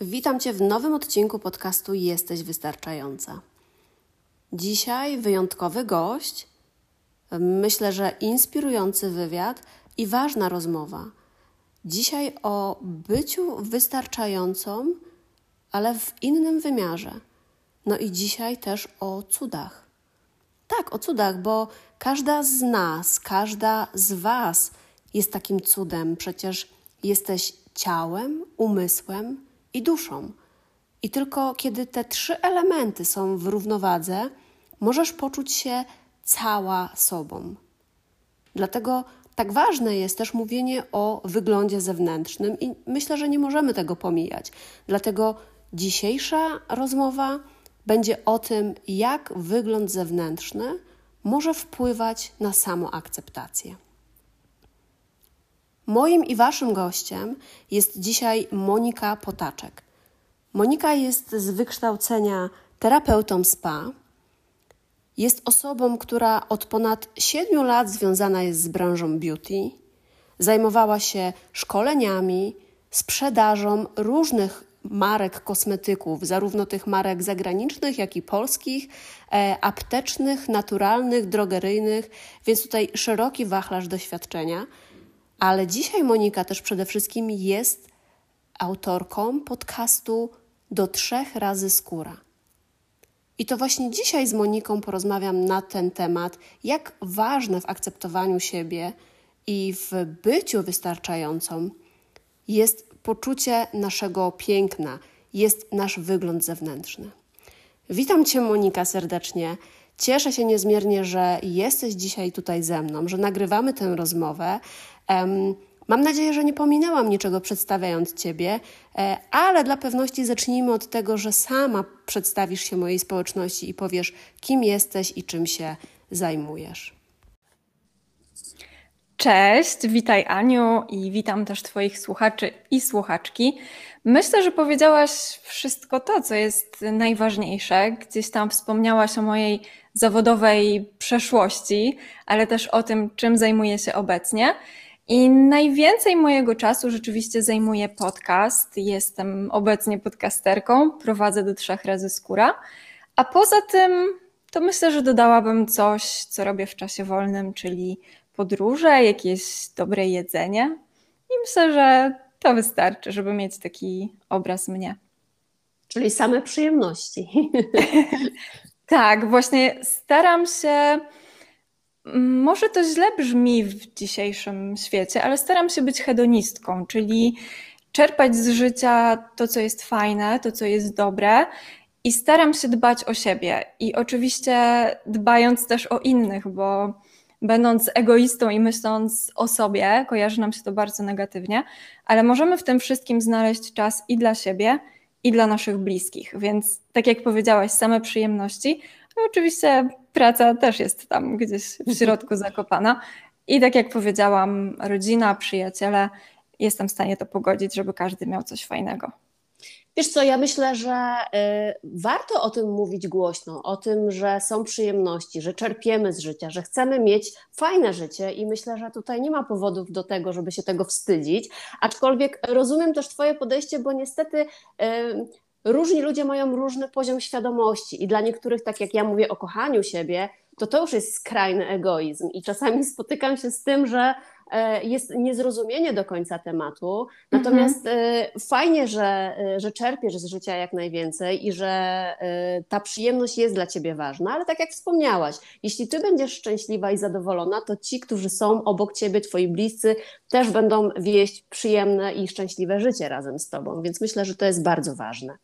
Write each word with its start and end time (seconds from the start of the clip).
Witam 0.00 0.40
Cię 0.40 0.52
w 0.52 0.60
nowym 0.60 0.94
odcinku 0.94 1.38
podcastu 1.38 1.94
Jesteś 1.94 2.42
Wystarczająca. 2.42 3.40
Dzisiaj 4.52 5.18
wyjątkowy 5.18 5.84
gość, 5.84 6.48
myślę, 7.40 7.92
że 7.92 8.12
inspirujący 8.20 9.10
wywiad 9.10 9.62
i 9.96 10.06
ważna 10.06 10.48
rozmowa. 10.48 11.04
Dzisiaj 11.84 12.34
o 12.42 12.78
byciu 12.82 13.56
wystarczającą, 13.56 14.94
ale 15.72 15.98
w 15.98 16.22
innym 16.22 16.60
wymiarze. 16.60 17.20
No 17.86 17.98
i 17.98 18.12
dzisiaj 18.12 18.58
też 18.58 18.88
o 19.00 19.22
cudach. 19.22 19.86
Tak, 20.68 20.94
o 20.94 20.98
cudach, 20.98 21.42
bo 21.42 21.68
każda 21.98 22.42
z 22.42 22.62
nas, 22.62 23.20
każda 23.20 23.86
z 23.94 24.12
Was 24.12 24.70
jest 25.14 25.32
takim 25.32 25.60
cudem. 25.60 26.16
Przecież 26.16 26.68
jesteś 27.02 27.52
ciałem, 27.74 28.44
umysłem, 28.56 29.46
i 29.76 29.82
duszą. 29.82 30.32
I 31.02 31.10
tylko 31.10 31.54
kiedy 31.54 31.86
te 31.86 32.04
trzy 32.04 32.40
elementy 32.40 33.04
są 33.04 33.36
w 33.36 33.46
równowadze, 33.46 34.30
możesz 34.80 35.12
poczuć 35.12 35.52
się 35.52 35.84
cała 36.22 36.90
sobą. 36.94 37.54
Dlatego 38.54 39.04
tak 39.34 39.52
ważne 39.52 39.96
jest 39.96 40.18
też 40.18 40.34
mówienie 40.34 40.82
o 40.92 41.22
wyglądzie 41.24 41.80
zewnętrznym 41.80 42.60
i 42.60 42.74
myślę, 42.86 43.16
że 43.16 43.28
nie 43.28 43.38
możemy 43.38 43.74
tego 43.74 43.96
pomijać. 43.96 44.52
Dlatego 44.86 45.34
dzisiejsza 45.72 46.48
rozmowa 46.68 47.40
będzie 47.86 48.24
o 48.24 48.38
tym, 48.38 48.74
jak 48.88 49.32
wygląd 49.36 49.90
zewnętrzny 49.90 50.78
może 51.24 51.54
wpływać 51.54 52.32
na 52.40 52.52
samoakceptację. 52.52 53.76
Moim 55.86 56.24
i 56.24 56.36
waszym 56.36 56.72
gościem 56.72 57.36
jest 57.70 58.00
dzisiaj 58.00 58.48
Monika 58.52 59.16
Potaczek. 59.16 59.82
Monika 60.52 60.94
jest 60.94 61.30
z 61.30 61.50
wykształcenia 61.50 62.50
terapeutą 62.78 63.44
spa. 63.44 63.90
Jest 65.16 65.42
osobą, 65.44 65.98
która 65.98 66.48
od 66.48 66.64
ponad 66.64 67.08
7 67.18 67.66
lat 67.66 67.90
związana 67.90 68.42
jest 68.42 68.60
z 68.60 68.68
branżą 68.68 69.18
beauty. 69.18 69.70
Zajmowała 70.38 71.00
się 71.00 71.32
szkoleniami, 71.52 72.56
sprzedażą 72.90 73.86
różnych 73.96 74.64
marek 74.84 75.44
kosmetyków, 75.44 76.26
zarówno 76.26 76.66
tych 76.66 76.86
marek 76.86 77.22
zagranicznych, 77.22 77.98
jak 77.98 78.16
i 78.16 78.22
polskich, 78.22 78.88
e, 79.32 79.56
aptecznych, 79.60 80.48
naturalnych, 80.48 81.28
drogeryjnych, 81.28 82.10
więc 82.46 82.62
tutaj 82.62 82.88
szeroki 82.94 83.46
wachlarz 83.46 83.88
doświadczenia. 83.88 84.66
Ale 85.38 85.66
dzisiaj 85.66 86.04
Monika 86.04 86.44
też 86.44 86.62
przede 86.62 86.86
wszystkim 86.86 87.30
jest 87.30 87.88
autorką 88.58 89.40
podcastu 89.40 90.30
Do 90.70 90.86
trzech 90.86 91.36
razy 91.36 91.70
skóra. 91.70 92.20
I 93.38 93.46
to 93.46 93.56
właśnie 93.56 93.90
dzisiaj 93.90 94.26
z 94.26 94.32
Moniką 94.32 94.80
porozmawiam 94.80 95.44
na 95.44 95.62
ten 95.62 95.90
temat, 95.90 96.38
jak 96.64 96.92
ważne 97.02 97.60
w 97.60 97.66
akceptowaniu 97.66 98.40
siebie 98.40 98.92
i 99.46 99.74
w 99.74 100.04
byciu 100.22 100.62
wystarczającą 100.62 101.70
jest 102.48 102.90
poczucie 103.02 103.66
naszego 103.74 104.32
piękna, 104.32 104.98
jest 105.34 105.72
nasz 105.72 105.98
wygląd 105.98 106.44
zewnętrzny. 106.44 107.10
Witam 107.90 108.24
Cię, 108.24 108.40
Monika, 108.40 108.84
serdecznie. 108.84 109.56
Cieszę 109.98 110.32
się 110.32 110.44
niezmiernie, 110.44 111.04
że 111.04 111.38
jesteś 111.42 111.94
dzisiaj 111.94 112.32
tutaj 112.32 112.62
ze 112.62 112.82
mną, 112.82 113.08
że 113.08 113.18
nagrywamy 113.18 113.74
tę 113.74 113.96
rozmowę. 113.96 114.60
Mam 115.88 116.00
nadzieję, 116.00 116.32
że 116.32 116.44
nie 116.44 116.52
pominęłam 116.52 117.08
niczego 117.08 117.40
przedstawiając 117.40 118.14
Ciebie, 118.14 118.60
e, 118.98 119.16
ale 119.30 119.64
dla 119.64 119.76
pewności 119.76 120.24
zacznijmy 120.24 120.72
od 120.72 120.90
tego, 120.90 121.18
że 121.18 121.32
sama 121.32 121.84
przedstawisz 122.06 122.60
się 122.60 122.76
mojej 122.76 122.98
społeczności 122.98 123.68
i 123.68 123.74
powiesz, 123.74 124.12
kim 124.40 124.64
jesteś 124.64 125.12
i 125.16 125.24
czym 125.24 125.46
się 125.46 125.76
zajmujesz. 126.10 126.96
Cześć, 129.16 129.86
witaj 129.88 130.24
Aniu 130.28 130.82
i 130.88 131.10
witam 131.10 131.44
też 131.44 131.62
Twoich 131.62 131.98
słuchaczy 131.98 132.50
i 132.70 132.80
słuchaczki. 132.80 133.58
Myślę, 134.04 134.42
że 134.42 134.52
powiedziałaś 134.52 135.10
wszystko 135.42 136.00
to, 136.00 136.22
co 136.22 136.34
jest 136.34 136.80
najważniejsze. 136.92 137.90
Gdzieś 137.92 138.30
tam 138.30 138.50
wspomniałaś 138.50 139.18
o 139.18 139.22
mojej 139.22 139.60
zawodowej 139.92 140.90
przeszłości, 140.98 141.98
ale 142.26 142.46
też 142.46 142.66
o 142.66 142.82
tym, 142.82 143.10
czym 143.16 143.38
zajmuję 143.38 143.78
się 143.78 143.94
obecnie. 143.94 144.54
I 145.08 145.30
najwięcej 145.30 146.16
mojego 146.16 146.54
czasu 146.54 146.90
rzeczywiście 146.90 147.42
zajmuje 147.42 147.88
podcast. 147.88 148.76
Jestem 148.76 149.50
obecnie 149.50 149.98
podcasterką, 149.98 150.90
prowadzę 150.90 151.44
do 151.44 151.54
trzech 151.54 151.84
razy 151.84 152.10
skóra. 152.10 152.60
A 153.16 153.24
poza 153.24 153.60
tym, 153.62 154.18
to 154.50 154.60
myślę, 154.60 154.92
że 154.92 155.02
dodałabym 155.02 155.66
coś, 155.66 156.24
co 156.24 156.44
robię 156.44 156.66
w 156.66 156.76
czasie 156.76 157.04
wolnym, 157.04 157.54
czyli 157.54 158.00
podróże, 158.32 159.04
jakieś 159.04 159.68
dobre 159.76 160.06
jedzenie. 160.06 160.78
I 161.30 161.34
myślę, 161.40 161.72
że 161.72 162.14
to 162.38 162.54
wystarczy, 162.54 163.12
żeby 163.12 163.32
mieć 163.32 163.58
taki 163.58 164.16
obraz 164.28 164.68
mnie. 164.68 164.96
Czyli 165.88 166.10
same 166.10 166.42
przyjemności. 166.42 167.50
tak, 168.86 169.30
właśnie 169.30 169.78
staram 169.82 170.46
się 170.46 171.00
może 172.14 172.68
to 172.68 172.84
źle 172.84 173.06
brzmi 173.18 173.64
w 173.64 173.94
dzisiejszym 173.94 174.76
świecie, 174.76 175.22
ale 175.22 175.38
staram 175.38 175.68
się 175.68 175.82
być 175.82 176.02
hedonistką, 176.02 176.86
czyli 176.86 177.36
czerpać 177.92 178.36
z 178.36 178.48
życia 178.48 179.24
to, 179.36 179.48
co 179.48 179.60
jest 179.60 179.82
fajne, 179.82 180.40
to, 180.40 180.52
co 180.52 180.64
jest 180.64 180.96
dobre 180.96 181.46
i 182.04 182.12
staram 182.12 182.54
się 182.54 182.68
dbać 182.68 183.04
o 183.04 183.14
siebie. 183.14 183.64
I 183.80 183.94
oczywiście 183.94 184.56
dbając 185.06 185.66
też 185.66 185.86
o 185.86 185.98
innych, 185.98 186.48
bo 186.48 187.00
będąc 187.42 187.90
egoistą 187.94 188.50
i 188.50 188.60
myśląc 188.60 189.32
o 189.34 189.48
sobie, 189.48 190.06
kojarzy 190.08 190.40
nam 190.40 190.52
się 190.52 190.62
to 190.62 190.72
bardzo 190.72 191.02
negatywnie, 191.02 191.64
ale 192.04 192.22
możemy 192.22 192.58
w 192.58 192.64
tym 192.64 192.80
wszystkim 192.80 193.20
znaleźć 193.20 193.72
czas 193.72 194.02
i 194.08 194.18
dla 194.18 194.34
siebie, 194.34 194.78
i 195.22 195.32
dla 195.32 195.46
naszych 195.46 195.78
bliskich. 195.78 196.34
Więc, 196.38 196.80
tak 196.92 197.06
jak 197.06 197.22
powiedziałaś, 197.22 197.70
same 197.70 198.00
przyjemności, 198.00 198.80
no 199.16 199.22
oczywiście 199.26 199.88
praca 200.16 200.54
też 200.54 200.80
jest 200.80 201.08
tam 201.08 201.36
gdzieś 201.36 201.76
w 201.76 201.80
mhm. 201.80 201.96
środku 201.96 202.36
zakopana. 202.36 203.00
I 203.46 203.60
tak 203.60 203.74
jak 203.74 203.88
powiedziałam, 203.88 204.76
rodzina, 204.80 205.34
przyjaciele, 205.34 206.08
jestem 206.58 206.88
w 206.88 206.92
stanie 206.92 207.16
to 207.16 207.26
pogodzić, 207.26 207.74
żeby 207.74 207.94
każdy 207.94 208.26
miał 208.26 208.42
coś 208.42 208.66
fajnego. 208.66 209.12
Wiesz 209.96 210.08
co, 210.08 210.22
ja 210.22 210.36
myślę, 210.36 210.74
że 210.74 211.16
y, 211.74 211.74
warto 211.84 212.42
o 212.42 212.50
tym 212.50 212.70
mówić 212.70 213.08
głośno, 213.08 213.62
o 213.62 213.76
tym, 213.76 214.10
że 214.10 214.40
są 214.40 214.64
przyjemności, 214.64 215.42
że 215.42 215.54
czerpiemy 215.54 216.12
z 216.12 216.18
życia, 216.18 216.50
że 216.50 216.62
chcemy 216.62 217.00
mieć 217.00 217.32
fajne 217.52 217.92
życie 217.92 218.32
i 218.32 218.46
myślę, 218.46 218.78
że 218.78 218.90
tutaj 218.90 219.20
nie 219.20 219.30
ma 219.30 219.44
powodów 219.44 219.92
do 219.92 220.04
tego, 220.04 220.32
żeby 220.32 220.52
się 220.52 220.62
tego 220.62 220.84
wstydzić. 220.84 221.48
Aczkolwiek 221.80 222.40
rozumiem 222.48 222.94
też 222.94 223.08
Twoje 223.08 223.34
podejście, 223.34 223.78
bo 223.78 223.92
niestety 223.92 224.36
y, 224.38 224.46
różni 225.66 226.02
ludzie 226.02 226.24
mają 226.24 226.56
różny 226.56 226.88
poziom 226.88 227.20
świadomości 227.20 228.02
i 228.04 228.06
dla 228.06 228.20
niektórych, 228.20 228.62
tak 228.62 228.80
jak 228.80 228.94
ja 228.94 229.04
mówię 229.04 229.28
o 229.28 229.36
kochaniu 229.36 229.82
siebie, 229.82 230.28
to 230.58 230.66
to 230.66 230.80
już 230.80 230.92
jest 230.92 231.14
skrajny 231.14 231.68
egoizm 231.68 232.28
i 232.32 232.42
czasami 232.42 232.84
spotykam 232.84 233.36
się 233.36 233.50
z 233.50 233.62
tym, 233.62 233.86
że 233.86 234.14
e, 234.50 234.84
jest 234.84 235.10
niezrozumienie 235.10 235.92
do 235.92 236.04
końca 236.04 236.38
tematu. 236.38 237.06
Natomiast 237.32 237.86
mhm. 237.86 238.26
fajnie, 238.40 238.88
że, 238.88 239.36
że 239.56 239.72
czerpiesz 239.72 240.16
z 240.16 240.26
życia 240.26 240.56
jak 240.56 240.72
najwięcej 240.72 241.46
i 241.46 241.52
że 241.52 242.12
ta 242.68 242.80
przyjemność 242.80 243.38
jest 243.38 243.54
dla 243.54 243.66
ciebie 243.66 243.94
ważna, 243.94 244.32
ale 244.34 244.44
tak 244.44 244.60
jak 244.60 244.70
wspomniałaś, 244.70 245.36
jeśli 245.62 245.88
ty 245.88 246.00
będziesz 246.00 246.32
szczęśliwa 246.32 246.90
i 246.90 246.96
zadowolona, 246.96 247.60
to 247.60 247.76
ci, 247.76 248.00
którzy 248.00 248.30
są 248.30 248.64
obok 248.64 248.92
ciebie, 248.92 249.20
twoi 249.20 249.48
bliscy, 249.48 249.96
też 250.28 250.50
będą 250.50 250.90
wieść 250.96 251.44
przyjemne 251.50 252.14
i 252.14 252.28
szczęśliwe 252.28 252.80
życie 252.80 253.08
razem 253.08 253.38
z 253.38 253.48
tobą. 253.48 253.82
Więc 253.82 254.00
myślę, 254.00 254.24
że 254.24 254.34
to 254.34 254.44
jest 254.44 254.62
bardzo 254.62 254.94
ważne. 254.94 255.38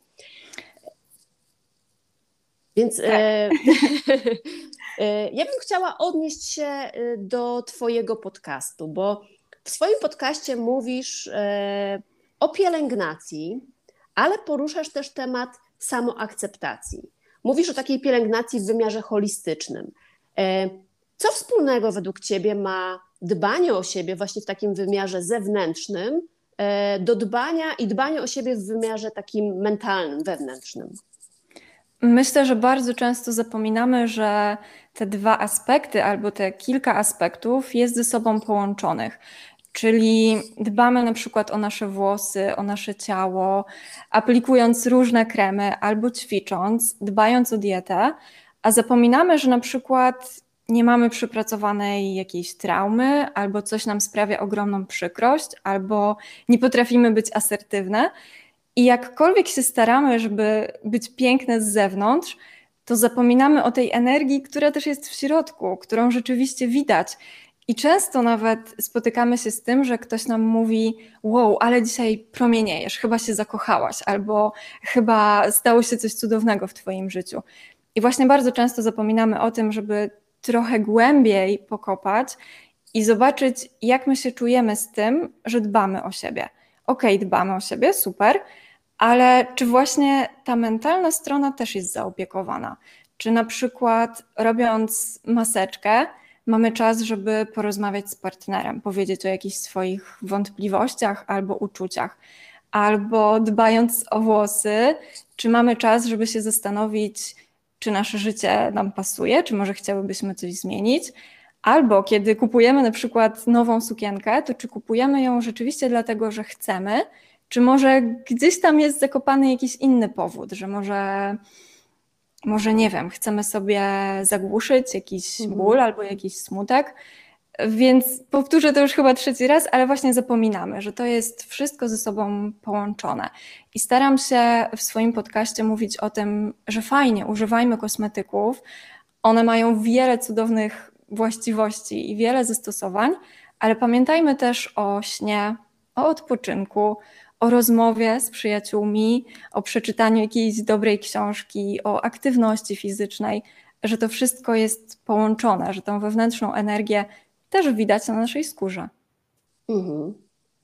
Więc 2.77 2.97
tak. 2.97 3.07
e, 3.07 3.51
e, 4.99 5.31
ja 5.31 5.45
bym 5.45 5.55
chciała 5.61 5.99
odnieść 5.99 6.53
się 6.53 6.65
e, 6.65 6.93
do 7.19 7.63
Twojego 7.63 8.17
podcastu, 8.17 8.89
bo 8.89 9.23
w 9.65 9.71
swoim 9.71 9.95
podcaście 10.01 10.57
mówisz 10.57 11.27
e, 11.27 12.03
o 12.41 12.49
pielęgnacji, 12.49 13.61
ale 14.15 14.39
poruszasz 14.39 14.89
też 14.89 15.11
temat 15.11 15.49
samoakceptacji. 15.79 17.11
Mówisz 17.45 17.71
o 17.71 17.75
takiej 17.75 18.01
pielęgnacji 18.01 18.61
w 18.61 18.67
wymiarze 18.67 19.03
holistycznym. 19.03 19.93
E, 20.39 20.69
co 21.17 21.33
wspólnego 21.33 21.93
według 21.93 22.21
Ciebie 22.21 22.55
ma 22.55 23.01
dbanie 23.23 23.75
o 23.75 23.83
siebie 23.83 24.17
właśnie 24.17 24.43
w 24.43 24.47
takim 24.47 24.75
wymiarze 24.75 25.23
zewnętrznym 25.23 26.29
do 27.01 27.17
dbania 27.17 27.65
i 27.79 27.87
dbanie 27.87 28.23
o 28.23 28.27
siebie 28.27 28.57
w 28.57 28.67
wymiarze 28.67 29.11
takim 29.11 29.57
mentalnym, 29.57 30.25
wewnętrznym? 30.25 30.95
Myślę, 32.02 32.46
że 32.46 32.56
bardzo 32.56 32.94
często 32.94 33.32
zapominamy, 33.32 34.08
że 34.08 34.56
te 34.94 35.06
dwa 35.06 35.38
aspekty 35.38 36.04
albo 36.04 36.31
te 36.31 36.52
kilka 36.52 36.96
aspektów 36.96 37.75
jest 37.75 37.94
ze 37.94 38.04
sobą 38.04 38.40
połączonych. 38.40 39.19
Czyli 39.72 40.37
dbamy 40.60 41.02
na 41.02 41.12
przykład 41.12 41.50
o 41.50 41.58
nasze 41.58 41.88
włosy, 41.88 42.56
o 42.56 42.62
nasze 42.62 42.94
ciało, 42.94 43.64
aplikując 44.10 44.87
różne 44.87 45.26
kremy 45.26 45.76
albo 45.81 46.10
ćwicząc, 46.10 46.96
dbając 47.00 47.52
o 47.52 47.58
dietę, 47.58 48.14
a 48.62 48.70
zapominamy, 48.70 49.38
że 49.38 49.50
na 49.50 49.60
przykład 49.60 50.40
nie 50.69 50.84
mamy 50.84 51.10
przepracowanej 51.10 52.14
jakiejś 52.14 52.54
traumy, 52.56 53.34
albo 53.34 53.62
coś 53.62 53.87
nam 53.87 54.00
sprawia 54.00 54.40
ogromną 54.40 54.87
przykrość, 54.87 55.50
albo 55.64 56.16
nie 56.49 56.58
potrafimy 56.58 57.10
być 57.10 57.26
asertywne. 57.37 58.10
I 58.77 58.85
jakkolwiek 58.85 59.49
się 59.49 59.63
staramy, 59.63 60.19
żeby 60.19 60.73
być 60.85 61.17
piękne 61.17 61.61
z 61.61 61.73
zewnątrz, 61.73 62.37
to 62.85 62.97
zapominamy 62.97 63.65
o 63.65 63.73
tej 63.73 63.91
energii, 63.93 64.43
która 64.43 64.71
też 64.73 64.87
jest 64.87 65.09
w 65.09 65.15
środku, 65.15 65.77
którą 65.77 66.11
rzeczywiście 66.11 66.69
widać. 66.69 67.17
I 67.69 67.75
często 67.75 68.23
nawet 68.23 68.75
spotykamy 68.81 69.39
się 69.39 69.51
z 69.51 69.63
tym, 69.63 69.85
że 69.85 69.99
ktoś 69.99 70.27
nam 70.27 70.41
mówi: 70.41 70.97
Wow, 71.23 71.57
ale 71.61 71.83
dzisiaj 71.83 72.19
promieniejesz, 72.19 72.99
chyba 72.99 73.19
się 73.19 73.35
zakochałaś, 73.35 73.99
albo 74.07 74.53
chyba 74.83 75.51
stało 75.51 75.83
się 75.83 75.97
coś 75.97 76.15
cudownego 76.15 76.67
w 76.67 76.75
Twoim 76.75 77.11
życiu. 77.11 77.43
I 77.95 78.01
właśnie 78.01 78.27
bardzo 78.27 78.53
często 78.53 78.83
zapominamy 78.83 79.41
o 79.41 79.51
tym, 79.51 79.73
żeby 79.73 80.11
trochę 80.41 80.81
głębiej 80.81 81.59
pokopać 81.59 82.37
i 82.95 83.05
zobaczyć, 83.05 83.69
jak 83.83 84.07
my 84.07 84.17
się 84.17 84.33
czujemy 84.33 84.77
z 84.77 84.93
tym, 84.93 85.33
że 85.45 85.61
dbamy 85.61 86.03
o 86.03 86.13
siebie. 86.13 86.49
Okej, 86.87 87.17
okay, 87.17 87.27
dbamy 87.27 87.55
o 87.55 87.61
siebie, 87.61 87.95
super, 87.95 88.41
ale 89.02 89.46
czy 89.54 89.66
właśnie 89.66 90.28
ta 90.44 90.56
mentalna 90.56 91.10
strona 91.10 91.52
też 91.52 91.75
jest 91.75 91.93
zaopiekowana? 91.93 92.76
Czy 93.16 93.31
na 93.31 93.44
przykład 93.44 94.22
robiąc 94.37 95.20
maseczkę, 95.26 96.06
mamy 96.46 96.72
czas, 96.72 97.00
żeby 97.00 97.46
porozmawiać 97.54 98.10
z 98.10 98.14
partnerem, 98.14 98.81
powiedzieć 98.81 99.26
o 99.26 99.28
jakichś 99.28 99.56
swoich 99.56 100.19
wątpliwościach 100.22 101.25
albo 101.26 101.56
uczuciach? 101.56 102.19
Albo 102.70 103.40
dbając 103.40 104.04
o 104.10 104.20
włosy, 104.20 104.94
czy 105.37 105.49
mamy 105.49 105.76
czas, 105.76 106.06
żeby 106.06 106.26
się 106.26 106.43
zastanowić, 106.43 107.37
czy 107.78 107.90
nasze 107.90 108.19
życie 108.19 108.70
nam 108.75 108.93
pasuje, 108.93 109.43
czy 109.43 109.54
może 109.54 109.75
chciałybyśmy 109.75 110.34
coś 110.34 110.54
zmienić? 110.54 111.12
Albo 111.62 112.02
kiedy 112.02 112.37
kupujemy 112.37 112.82
na 112.82 112.90
przykład 112.90 113.46
nową 113.46 113.81
sukienkę, 113.81 114.43
to 114.43 114.54
czy 114.54 114.69
kupujemy 114.69 115.22
ją 115.22 115.40
rzeczywiście 115.40 115.88
dlatego, 115.88 116.31
że 116.31 116.44
chcemy, 116.44 117.00
czy 117.52 117.60
może 117.60 118.02
gdzieś 118.02 118.60
tam 118.60 118.81
jest 118.81 119.00
zakopany 119.00 119.50
jakiś 119.50 119.76
inny 119.76 120.08
powód, 120.08 120.52
że 120.52 120.66
może, 120.66 121.37
może 122.44 122.75
nie 122.75 122.90
wiem, 122.90 123.10
chcemy 123.10 123.44
sobie 123.44 123.82
zagłuszyć 124.22 124.94
jakiś 124.94 125.40
mhm. 125.40 125.58
ból 125.58 125.81
albo 125.81 126.02
jakiś 126.02 126.37
smutek. 126.37 126.94
Więc 127.69 128.04
powtórzę 128.31 128.72
to 128.72 128.81
już 128.81 128.93
chyba 128.93 129.14
trzeci 129.14 129.46
raz, 129.46 129.69
ale 129.72 129.87
właśnie 129.87 130.14
zapominamy, 130.14 130.82
że 130.82 130.93
to 130.93 131.04
jest 131.04 131.44
wszystko 131.44 131.88
ze 131.88 131.99
sobą 131.99 132.52
połączone. 132.62 133.31
I 133.75 133.78
staram 133.78 134.19
się 134.19 134.66
w 134.76 134.82
swoim 134.82 135.12
podcaście 135.12 135.64
mówić 135.64 135.96
o 135.96 136.10
tym, 136.10 136.54
że 136.69 136.82
fajnie, 136.82 137.26
używajmy 137.26 137.78
kosmetyków. 137.78 138.62
One 139.22 139.44
mają 139.44 139.82
wiele 139.82 140.19
cudownych 140.19 140.93
właściwości 141.08 142.10
i 142.10 142.16
wiele 142.16 142.44
zastosowań, 142.44 143.14
ale 143.58 143.76
pamiętajmy 143.76 144.37
też 144.37 144.72
o 144.76 145.02
śnie, 145.02 145.56
o 145.94 146.08
odpoczynku, 146.08 146.96
o 147.43 147.50
rozmowie 147.50 148.21
z 148.21 148.31
przyjaciółmi, 148.31 149.25
o 149.53 149.62
przeczytaniu 149.62 150.21
jakiejś 150.23 150.62
dobrej 150.62 150.99
książki, 150.99 151.81
o 151.85 152.05
aktywności 152.05 152.77
fizycznej, 152.77 153.43
że 153.83 153.99
to 153.99 154.09
wszystko 154.09 154.55
jest 154.55 155.05
połączone, 155.05 155.75
że 155.75 155.83
tą 155.83 156.00
wewnętrzną 156.00 156.55
energię 156.55 157.05
też 157.50 157.73
widać 157.73 158.09
na 158.09 158.15
naszej 158.15 158.44
skórze. 158.44 158.89
Mhm. 159.69 160.15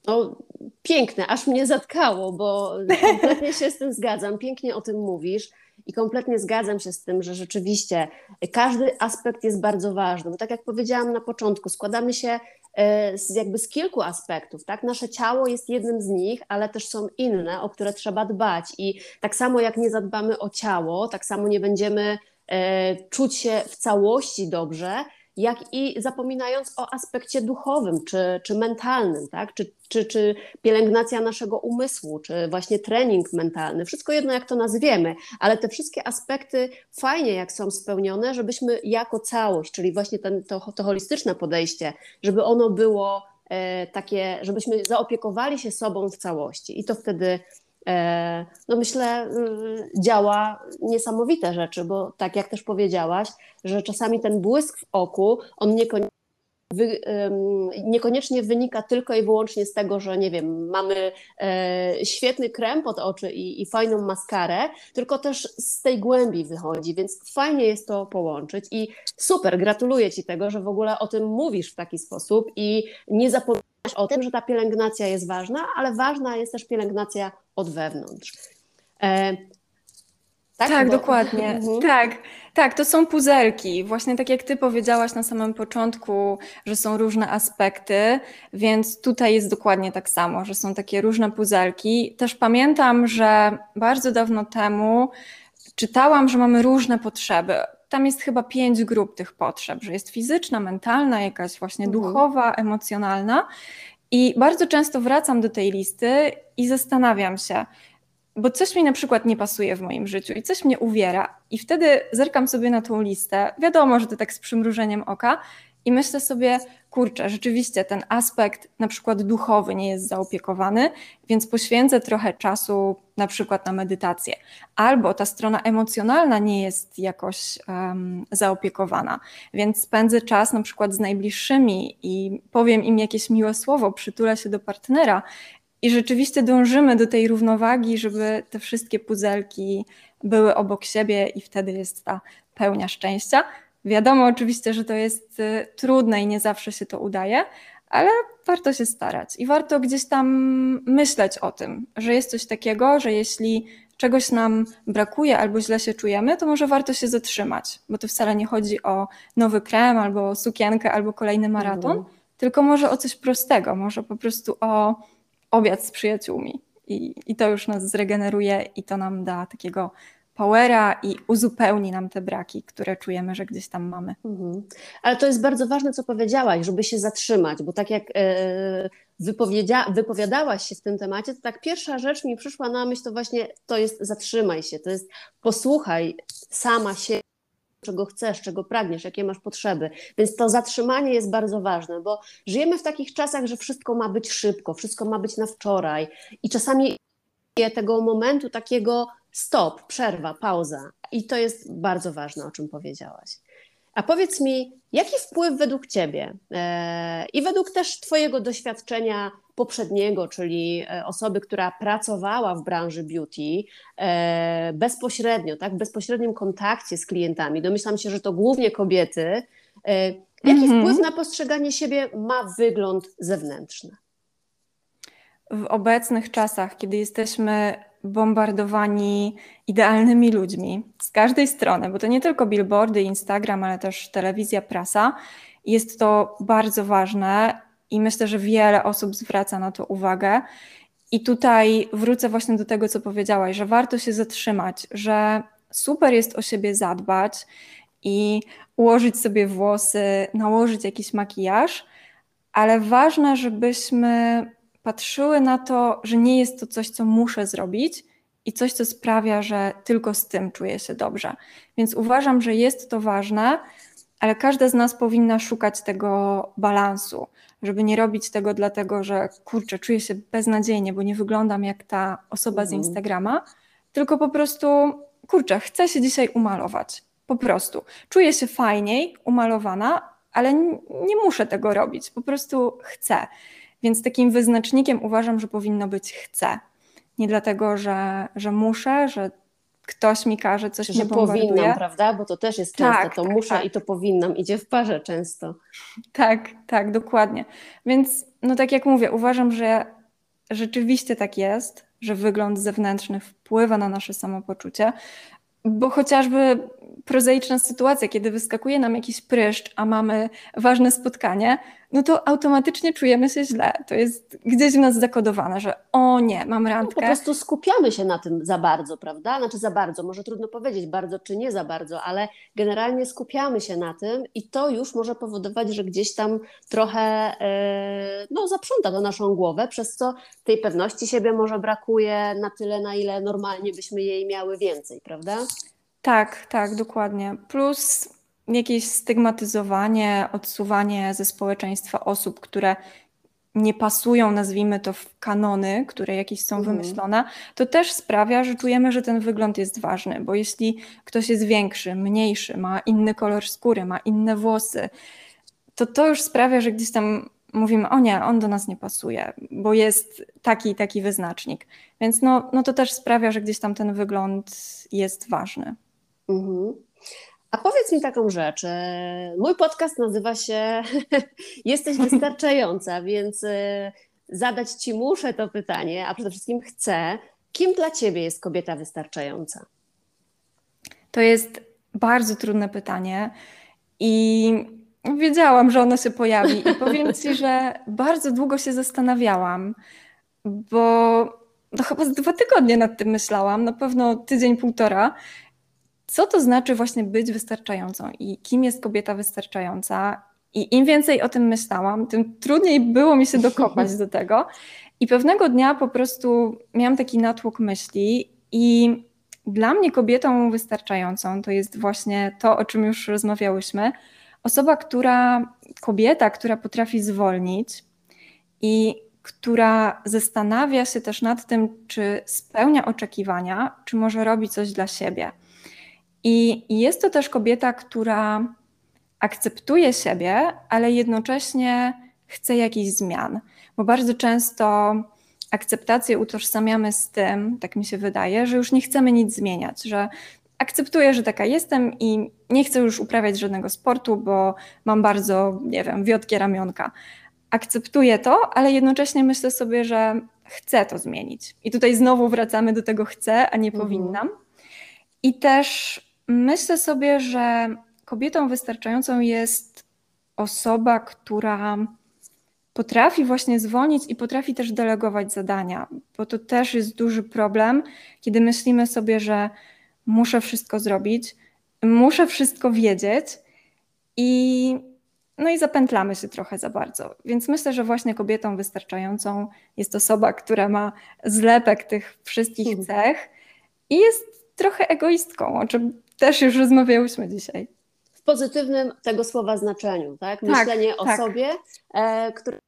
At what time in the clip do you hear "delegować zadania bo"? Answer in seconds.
464.72-466.26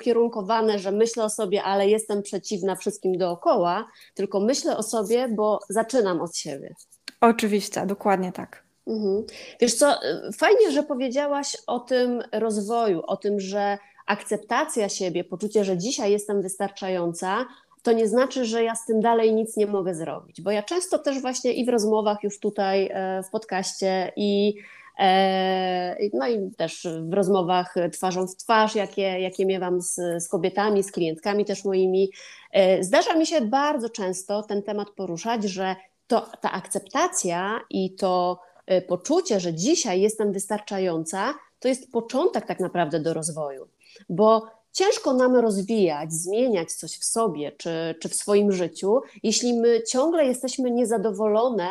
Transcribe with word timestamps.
ukierunkowane, 0.00 0.78
że 0.78 0.92
myślę 0.92 1.24
o 1.24 1.30
sobie, 1.30 1.62
ale 1.62 1.88
jestem 1.88 2.22
przeciwna 2.22 2.76
wszystkim 2.76 3.18
dookoła, 3.18 3.86
tylko 4.14 4.40
myślę 4.40 4.76
o 4.76 4.82
sobie, 4.82 5.28
bo 5.28 5.58
zaczynam 5.68 6.20
od 6.20 6.36
siebie. 6.36 6.74
Oczywiście, 7.20 7.86
dokładnie 7.86 8.32
tak. 8.32 8.62
Mhm. 8.86 9.24
Wiesz 9.60 9.74
co, 9.74 10.00
fajnie, 10.38 10.72
że 10.72 10.82
powiedziałaś 10.82 11.56
o 11.66 11.80
tym 11.80 12.22
rozwoju, 12.32 13.02
o 13.06 13.16
tym, 13.16 13.40
że 13.40 13.78
akceptacja 14.06 14.88
siebie, 14.88 15.24
poczucie, 15.24 15.64
że 15.64 15.78
dzisiaj 15.78 16.12
jestem 16.12 16.42
wystarczająca, 16.42 17.46
to 17.82 17.92
nie 17.92 18.08
znaczy, 18.08 18.44
że 18.44 18.64
ja 18.64 18.74
z 18.74 18.86
tym 18.86 19.00
dalej 19.00 19.34
nic 19.34 19.56
nie 19.56 19.66
mogę 19.66 19.94
zrobić. 19.94 20.40
Bo 20.42 20.50
ja 20.50 20.62
często 20.62 20.98
też 20.98 21.20
właśnie 21.20 21.52
i 21.52 21.64
w 21.64 21.68
rozmowach 21.68 22.22
już 22.22 22.40
tutaj 22.40 22.90
e, 22.92 23.22
w 23.22 23.30
podcaście 23.30 24.12
i 24.16 24.54
E, 25.00 25.96
no 26.12 26.28
i 26.28 26.50
też 26.50 26.86
w 27.02 27.12
rozmowach 27.12 27.74
twarzą 27.92 28.26
w 28.26 28.36
twarz, 28.36 28.74
jakie, 28.74 29.20
jakie 29.20 29.46
miewam 29.46 29.80
z, 29.80 29.94
z 30.24 30.28
kobietami, 30.28 30.82
z 30.82 30.92
klientkami 30.92 31.44
też 31.44 31.64
moimi, 31.64 32.10
e, 32.52 32.84
zdarza 32.84 33.14
mi 33.14 33.26
się 33.26 33.40
bardzo 33.40 33.90
często 33.90 34.42
ten 34.42 34.62
temat 34.62 34.90
poruszać, 34.90 35.44
że 35.44 35.76
to, 36.06 36.26
ta 36.40 36.52
akceptacja 36.52 37.60
i 37.70 37.94
to 37.94 38.40
poczucie, 38.88 39.40
że 39.40 39.54
dzisiaj 39.54 40.00
jestem 40.00 40.32
wystarczająca, 40.32 41.34
to 41.60 41.68
jest 41.68 41.92
początek 41.92 42.46
tak 42.46 42.60
naprawdę 42.60 43.00
do 43.00 43.14
rozwoju, 43.14 43.68
bo 44.08 44.46
ciężko 44.72 45.12
nam 45.12 45.36
rozwijać, 45.36 46.12
zmieniać 46.12 46.72
coś 46.72 46.98
w 46.98 47.04
sobie 47.04 47.52
czy, 47.52 47.94
czy 48.00 48.08
w 48.08 48.14
swoim 48.14 48.52
życiu, 48.52 49.00
jeśli 49.22 49.60
my 49.60 49.82
ciągle 49.82 50.24
jesteśmy 50.24 50.70
niezadowolone 50.70 51.68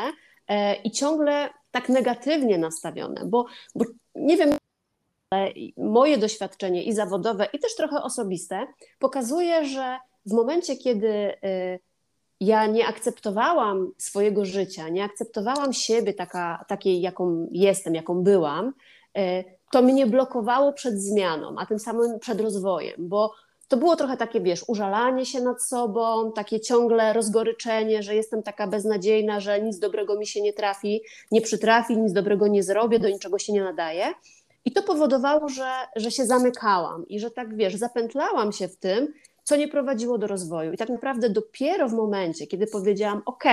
i 0.84 0.92
ciągle 0.92 1.50
tak 1.72 1.90
negatywnie 1.90 2.58
nastawione, 2.58 3.26
bo, 3.26 3.46
bo 3.76 3.86
nie 4.16 4.38
wiem, 4.38 4.50
moje 5.78 6.18
doświadczenie 6.18 6.84
i 6.84 6.94
zawodowe, 6.94 7.48
i 7.54 7.60
też 7.60 7.76
trochę 7.76 8.04
osobiste 8.04 8.68
pokazuje, 9.00 9.66
że 9.66 9.98
w 10.26 10.34
momencie, 10.34 10.78
kiedy 10.78 11.08
y, 11.08 11.80
ja 12.40 12.66
nie 12.66 12.88
akceptowałam 12.88 13.92
swojego 13.98 14.46
życia, 14.46 14.90
nie 14.90 15.04
akceptowałam 15.04 15.74
siebie 15.74 16.14
taka, 16.14 16.66
takiej, 16.68 17.02
jaką 17.02 17.48
jestem, 17.52 17.96
jaką 17.96 18.24
byłam, 18.24 18.74
y, 19.18 19.44
to 19.72 19.82
mnie 19.82 20.08
blokowało 20.08 20.74
przed 20.74 21.02
zmianą, 21.02 21.56
a 21.58 21.66
tym 21.66 21.80
samym 21.80 22.20
przed 22.20 22.42
rozwojem, 22.42 22.96
bo 22.98 23.32
to 23.68 23.78
było 23.78 23.96
trochę 23.96 24.18
takie, 24.18 24.42
wiesz, 24.42 24.64
użalanie 24.68 25.26
się 25.26 25.42
nad 25.42 25.64
sobą, 25.64 26.32
takie 26.32 26.60
ciągle 26.60 27.14
rozgoryczenie, 27.14 28.04
że 28.04 28.16
jestem 28.16 28.44
taka 28.44 28.68
beznadziejna, 28.68 29.40
że 29.40 29.62
nic 29.62 29.80
dobrego 29.80 30.16
mi 30.16 30.28
się 30.28 30.42
nie 30.42 30.54
trafi, 30.54 31.02
nie 31.32 31.42
przytrafi, 31.42 31.98
nic 31.98 32.14
dobrego 32.14 32.48
nie 32.48 32.64
zrobię, 32.64 33.00
do 33.00 33.10
niczego 33.10 33.40
się 33.40 33.54
nie 33.54 33.64
nadaje. 33.64 34.06
I 34.66 34.72
to 34.72 34.84
powodowało, 34.84 35.50
że, 35.50 35.72
że 35.96 36.12
się 36.12 36.26
zamykałam 36.26 37.08
i 37.08 37.20
że 37.20 37.32
tak, 37.32 37.56
wiesz, 37.56 37.76
zapętlałam 37.76 38.52
się 38.52 38.68
w 38.68 38.78
tym, 38.78 39.14
co 39.44 39.56
nie 39.56 39.68
prowadziło 39.68 40.18
do 40.18 40.28
rozwoju. 40.28 40.74
I 40.74 40.78
tak 40.78 40.90
naprawdę 40.90 41.30
dopiero 41.30 41.90
w 41.90 41.94
momencie, 41.94 42.48
kiedy 42.48 42.68
powiedziałam, 42.68 43.22
OK, 43.26 43.44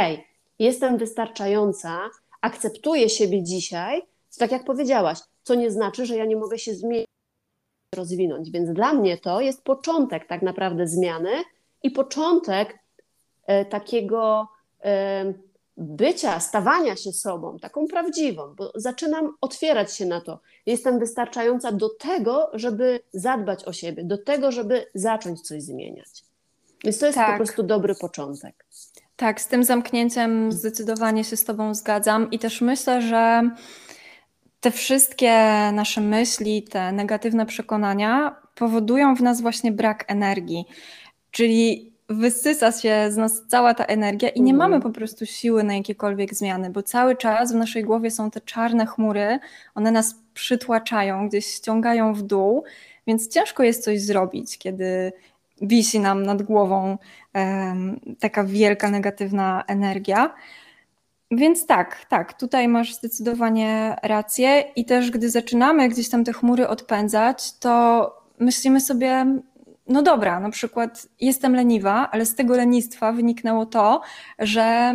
jestem 0.58 0.98
wystarczająca, 0.98 2.00
akceptuję 2.40 3.08
siebie 3.08 3.42
dzisiaj, 3.42 4.02
tak 4.38 4.52
jak 4.52 4.64
powiedziałaś, 4.64 5.18
co 5.46 5.54
nie 5.54 5.70
znaczy, 5.70 6.06
że 6.06 6.16
ja 6.16 6.24
nie 6.24 6.36
mogę 6.36 6.58
się 6.58 6.74
zmienić 6.74 7.06
rozwinąć. 7.96 8.50
Więc 8.50 8.70
dla 8.70 8.92
mnie 8.92 9.18
to 9.18 9.40
jest 9.40 9.62
początek 9.62 10.26
tak 10.26 10.42
naprawdę 10.42 10.86
zmiany 10.86 11.30
i 11.82 11.90
początek 11.90 12.78
e, 13.46 13.64
takiego 13.64 14.48
e, 14.84 15.32
bycia, 15.76 16.40
stawania 16.40 16.96
się 16.96 17.12
sobą, 17.12 17.58
taką 17.58 17.86
prawdziwą, 17.86 18.54
bo 18.54 18.72
zaczynam 18.74 19.34
otwierać 19.40 19.96
się 19.96 20.06
na 20.06 20.20
to. 20.20 20.40
Jestem 20.66 20.98
wystarczająca 20.98 21.72
do 21.72 21.88
tego, 21.88 22.50
żeby 22.52 23.00
zadbać 23.12 23.64
o 23.64 23.72
siebie, 23.72 24.04
do 24.04 24.18
tego, 24.18 24.52
żeby 24.52 24.86
zacząć 24.94 25.40
coś 25.40 25.62
zmieniać. 25.62 26.24
Więc 26.84 26.98
to 26.98 27.06
jest 27.06 27.18
tak. 27.18 27.30
po 27.30 27.36
prostu 27.36 27.62
dobry 27.62 27.94
początek. 27.94 28.64
Tak, 29.16 29.40
z 29.40 29.48
tym 29.48 29.64
zamknięciem 29.64 30.52
zdecydowanie 30.52 31.24
się 31.24 31.36
z 31.36 31.44
Tobą 31.44 31.74
zgadzam 31.74 32.30
i 32.30 32.38
też 32.38 32.60
myślę, 32.60 33.02
że 33.02 33.50
te 34.66 34.70
wszystkie 34.70 35.32
nasze 35.72 36.00
myśli, 36.00 36.62
te 36.62 36.92
negatywne 36.92 37.46
przekonania 37.46 38.36
powodują 38.54 39.16
w 39.16 39.22
nas 39.22 39.40
właśnie 39.40 39.72
brak 39.72 40.04
energii. 40.08 40.64
Czyli 41.30 41.92
wysysa 42.08 42.72
się 42.72 43.06
z 43.10 43.16
nas 43.16 43.42
cała 43.48 43.74
ta 43.74 43.84
energia 43.84 44.28
i 44.28 44.42
nie 44.42 44.52
mhm. 44.52 44.70
mamy 44.70 44.82
po 44.82 44.90
prostu 44.90 45.26
siły 45.26 45.64
na 45.64 45.74
jakiekolwiek 45.74 46.34
zmiany, 46.34 46.70
bo 46.70 46.82
cały 46.82 47.16
czas 47.16 47.52
w 47.52 47.54
naszej 47.54 47.84
głowie 47.84 48.10
są 48.10 48.30
te 48.30 48.40
czarne 48.40 48.86
chmury, 48.86 49.38
one 49.74 49.90
nas 49.90 50.14
przytłaczają, 50.34 51.28
gdzieś 51.28 51.46
ściągają 51.46 52.14
w 52.14 52.22
dół, 52.22 52.64
więc 53.06 53.28
ciężko 53.28 53.62
jest 53.62 53.84
coś 53.84 54.00
zrobić, 54.00 54.58
kiedy 54.58 55.12
wisi 55.62 56.00
nam 56.00 56.22
nad 56.22 56.42
głową 56.42 56.98
um, 57.34 58.00
taka 58.20 58.44
wielka 58.44 58.90
negatywna 58.90 59.64
energia. 59.66 60.34
Więc 61.30 61.66
tak, 61.66 62.04
tak, 62.04 62.34
tutaj 62.34 62.68
masz 62.68 62.94
zdecydowanie 62.94 63.96
rację 64.02 64.60
i 64.76 64.84
też 64.84 65.10
gdy 65.10 65.30
zaczynamy 65.30 65.88
gdzieś 65.88 66.08
tam 66.08 66.24
te 66.24 66.32
chmury 66.32 66.68
odpędzać, 66.68 67.58
to 67.58 68.12
myślimy 68.38 68.80
sobie, 68.80 69.26
no 69.88 70.02
dobra, 70.02 70.40
na 70.40 70.50
przykład 70.50 71.06
jestem 71.20 71.56
leniwa, 71.56 72.10
ale 72.12 72.26
z 72.26 72.34
tego 72.34 72.56
lenistwa 72.56 73.12
wyniknęło 73.12 73.66
to, 73.66 74.00
że 74.38 74.94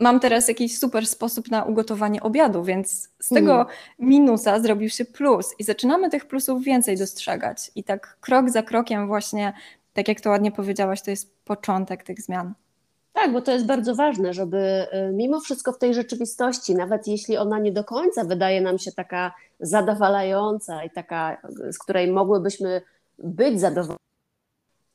mam 0.00 0.20
teraz 0.20 0.48
jakiś 0.48 0.78
super 0.78 1.06
sposób 1.06 1.50
na 1.50 1.64
ugotowanie 1.64 2.22
obiadu, 2.22 2.64
więc 2.64 3.08
z 3.18 3.28
tego 3.28 3.52
hmm. 3.52 3.74
minusa 3.98 4.60
zrobił 4.60 4.88
się 4.88 5.04
plus 5.04 5.54
i 5.58 5.64
zaczynamy 5.64 6.10
tych 6.10 6.26
plusów 6.26 6.62
więcej 6.62 6.96
dostrzegać 6.96 7.70
i 7.74 7.84
tak 7.84 8.16
krok 8.20 8.50
za 8.50 8.62
krokiem 8.62 9.06
właśnie, 9.06 9.52
tak 9.92 10.08
jak 10.08 10.20
to 10.20 10.30
ładnie 10.30 10.52
powiedziałaś, 10.52 11.02
to 11.02 11.10
jest 11.10 11.44
początek 11.44 12.02
tych 12.02 12.20
zmian. 12.20 12.54
Tak, 13.16 13.32
bo 13.32 13.42
to 13.42 13.52
jest 13.52 13.66
bardzo 13.66 13.94
ważne, 13.94 14.32
żeby 14.34 14.58
y, 14.58 15.12
mimo 15.12 15.40
wszystko 15.40 15.72
w 15.72 15.78
tej 15.78 15.94
rzeczywistości, 15.94 16.74
nawet 16.74 17.06
jeśli 17.06 17.36
ona 17.36 17.58
nie 17.58 17.72
do 17.72 17.84
końca 17.84 18.24
wydaje 18.24 18.60
nam 18.60 18.78
się 18.78 18.92
taka 18.92 19.34
zadowalająca 19.60 20.84
i 20.84 20.90
taka, 20.90 21.42
z 21.70 21.78
której 21.78 22.12
mogłybyśmy 22.12 22.82
być 23.18 23.60
zadowoleni, 23.60 23.98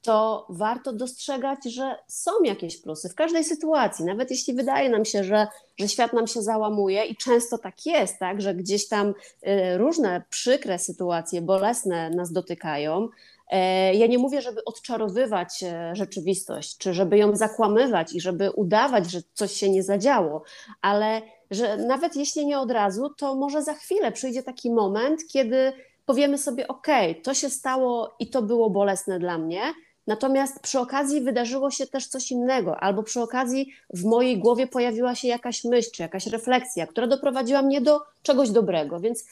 to 0.02 0.46
warto 0.50 0.94
dostrzegać, 0.94 1.60
że 1.66 1.96
są 2.08 2.32
jakieś 2.44 2.82
plusy 2.82 3.10
w 3.10 3.16
każdej 3.16 3.44
sytuacji, 3.44 4.06
nawet 4.06 4.32
jeśli 4.32 4.54
wydaje 4.54 4.90
nam 4.90 5.06
się, 5.06 5.24
że, 5.24 5.48
że 5.80 5.88
świat 5.88 6.14
nam 6.14 6.28
się 6.28 6.42
załamuje 6.42 7.06
i 7.06 7.16
często 7.16 7.58
tak 7.58 7.86
jest, 7.86 8.20
tak, 8.20 8.42
że 8.42 8.56
gdzieś 8.56 8.88
tam 8.88 9.08
y, 9.10 9.78
różne 9.78 10.24
przykre 10.30 10.80
sytuacje, 10.80 11.42
bolesne 11.42 12.10
nas 12.10 12.32
dotykają, 12.32 13.10
E, 13.52 13.94
ja 13.96 14.08
nie 14.08 14.18
mówię, 14.18 14.42
żeby 14.42 14.66
odczarowywać 14.66 15.64
e, 15.64 15.96
rzeczywistość, 15.96 16.78
czy 16.78 16.94
żeby 16.94 17.18
ją 17.18 17.36
zakłamywać 17.36 18.14
i 18.14 18.22
żeby 18.22 18.52
udawać, 18.52 19.12
że 19.12 19.20
coś 19.34 19.52
się 19.52 19.70
nie 19.70 19.84
zadziało, 19.84 20.44
ale 20.82 21.22
że 21.52 21.78
nawet 21.78 22.16
jeśli 22.16 22.46
nie 22.46 22.60
od 22.60 22.72
razu, 22.72 23.10
to 23.18 23.36
może 23.36 23.64
za 23.64 23.74
chwilę 23.74 24.12
przyjdzie 24.12 24.44
taki 24.44 24.72
moment, 24.72 25.22
kiedy 25.32 25.74
powiemy 26.06 26.38
sobie: 26.38 26.68
OK, 26.68 26.88
to 27.24 27.34
się 27.34 27.50
stało 27.50 28.16
i 28.20 28.30
to 28.30 28.42
było 28.42 28.70
bolesne 28.70 29.20
dla 29.20 29.38
mnie. 29.38 29.62
Natomiast 30.08 30.60
przy 30.60 30.80
okazji 30.80 31.22
wydarzyło 31.22 31.72
się 31.72 31.88
też 31.88 32.08
coś 32.08 32.32
innego, 32.32 32.78
albo 32.78 33.04
przy 33.04 33.22
okazji 33.22 33.74
w 33.94 34.04
mojej 34.06 34.40
głowie 34.40 34.68
pojawiła 34.68 35.16
się 35.16 35.28
jakaś 35.28 35.64
myśl, 35.64 35.92
czy 35.92 36.02
jakaś 36.02 36.28
refleksja, 36.28 36.88
która 36.88 37.08
doprowadziła 37.08 37.62
mnie 37.62 37.82
do 37.82 38.02
czegoś 38.22 38.50
dobrego. 38.50 39.00
Więc 39.00 39.26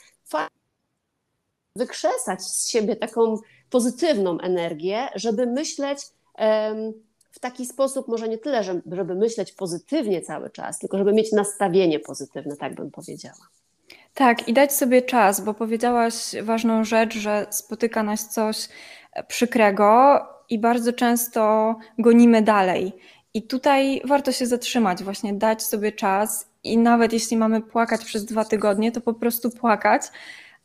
wykrzesać 1.76 2.42
z 2.44 2.70
siebie 2.70 2.96
taką 2.96 3.38
pozytywną 3.70 4.40
energię, 4.40 5.08
żeby 5.16 5.46
myśleć 5.46 6.00
w 7.32 7.40
taki 7.40 7.66
sposób, 7.66 8.08
może 8.08 8.30
nie 8.30 8.38
tyle, 8.38 8.64
żeby 8.92 9.16
myśleć 9.16 9.52
pozytywnie 9.52 10.22
cały 10.22 10.50
czas, 10.50 10.80
tylko 10.80 10.98
żeby 10.98 11.14
mieć 11.14 11.32
nastawienie 11.32 12.00
pozytywne, 12.00 12.56
tak 12.56 12.76
bym 12.76 12.92
powiedziała. 12.92 13.48
Tak, 14.14 14.48
i 14.48 14.54
dać 14.54 14.74
sobie 14.74 15.02
czas, 15.02 15.42
bo 15.42 15.54
powiedziałaś 15.54 16.14
ważną 16.44 16.84
rzecz, 16.84 17.14
że 17.14 17.48
spotyka 17.50 18.04
nas 18.04 18.30
coś 18.30 18.70
przykrego 19.28 20.20
i 20.50 20.60
bardzo 20.60 20.94
często 20.94 21.76
gonimy 21.98 22.42
dalej. 22.42 22.94
I 23.34 23.44
tutaj 23.44 24.02
warto 24.06 24.32
się 24.32 24.46
zatrzymać, 24.46 25.04
właśnie 25.04 25.34
dać 25.34 25.64
sobie 25.64 25.92
czas 25.92 26.50
i 26.64 26.78
nawet 26.78 27.14
jeśli 27.14 27.38
mamy 27.38 27.62
płakać 27.62 28.06
przez 28.06 28.26
dwa 28.26 28.46
tygodnie, 28.46 28.92
to 28.92 29.02
po 29.02 29.14
prostu 29.14 29.50
płakać, 29.50 30.02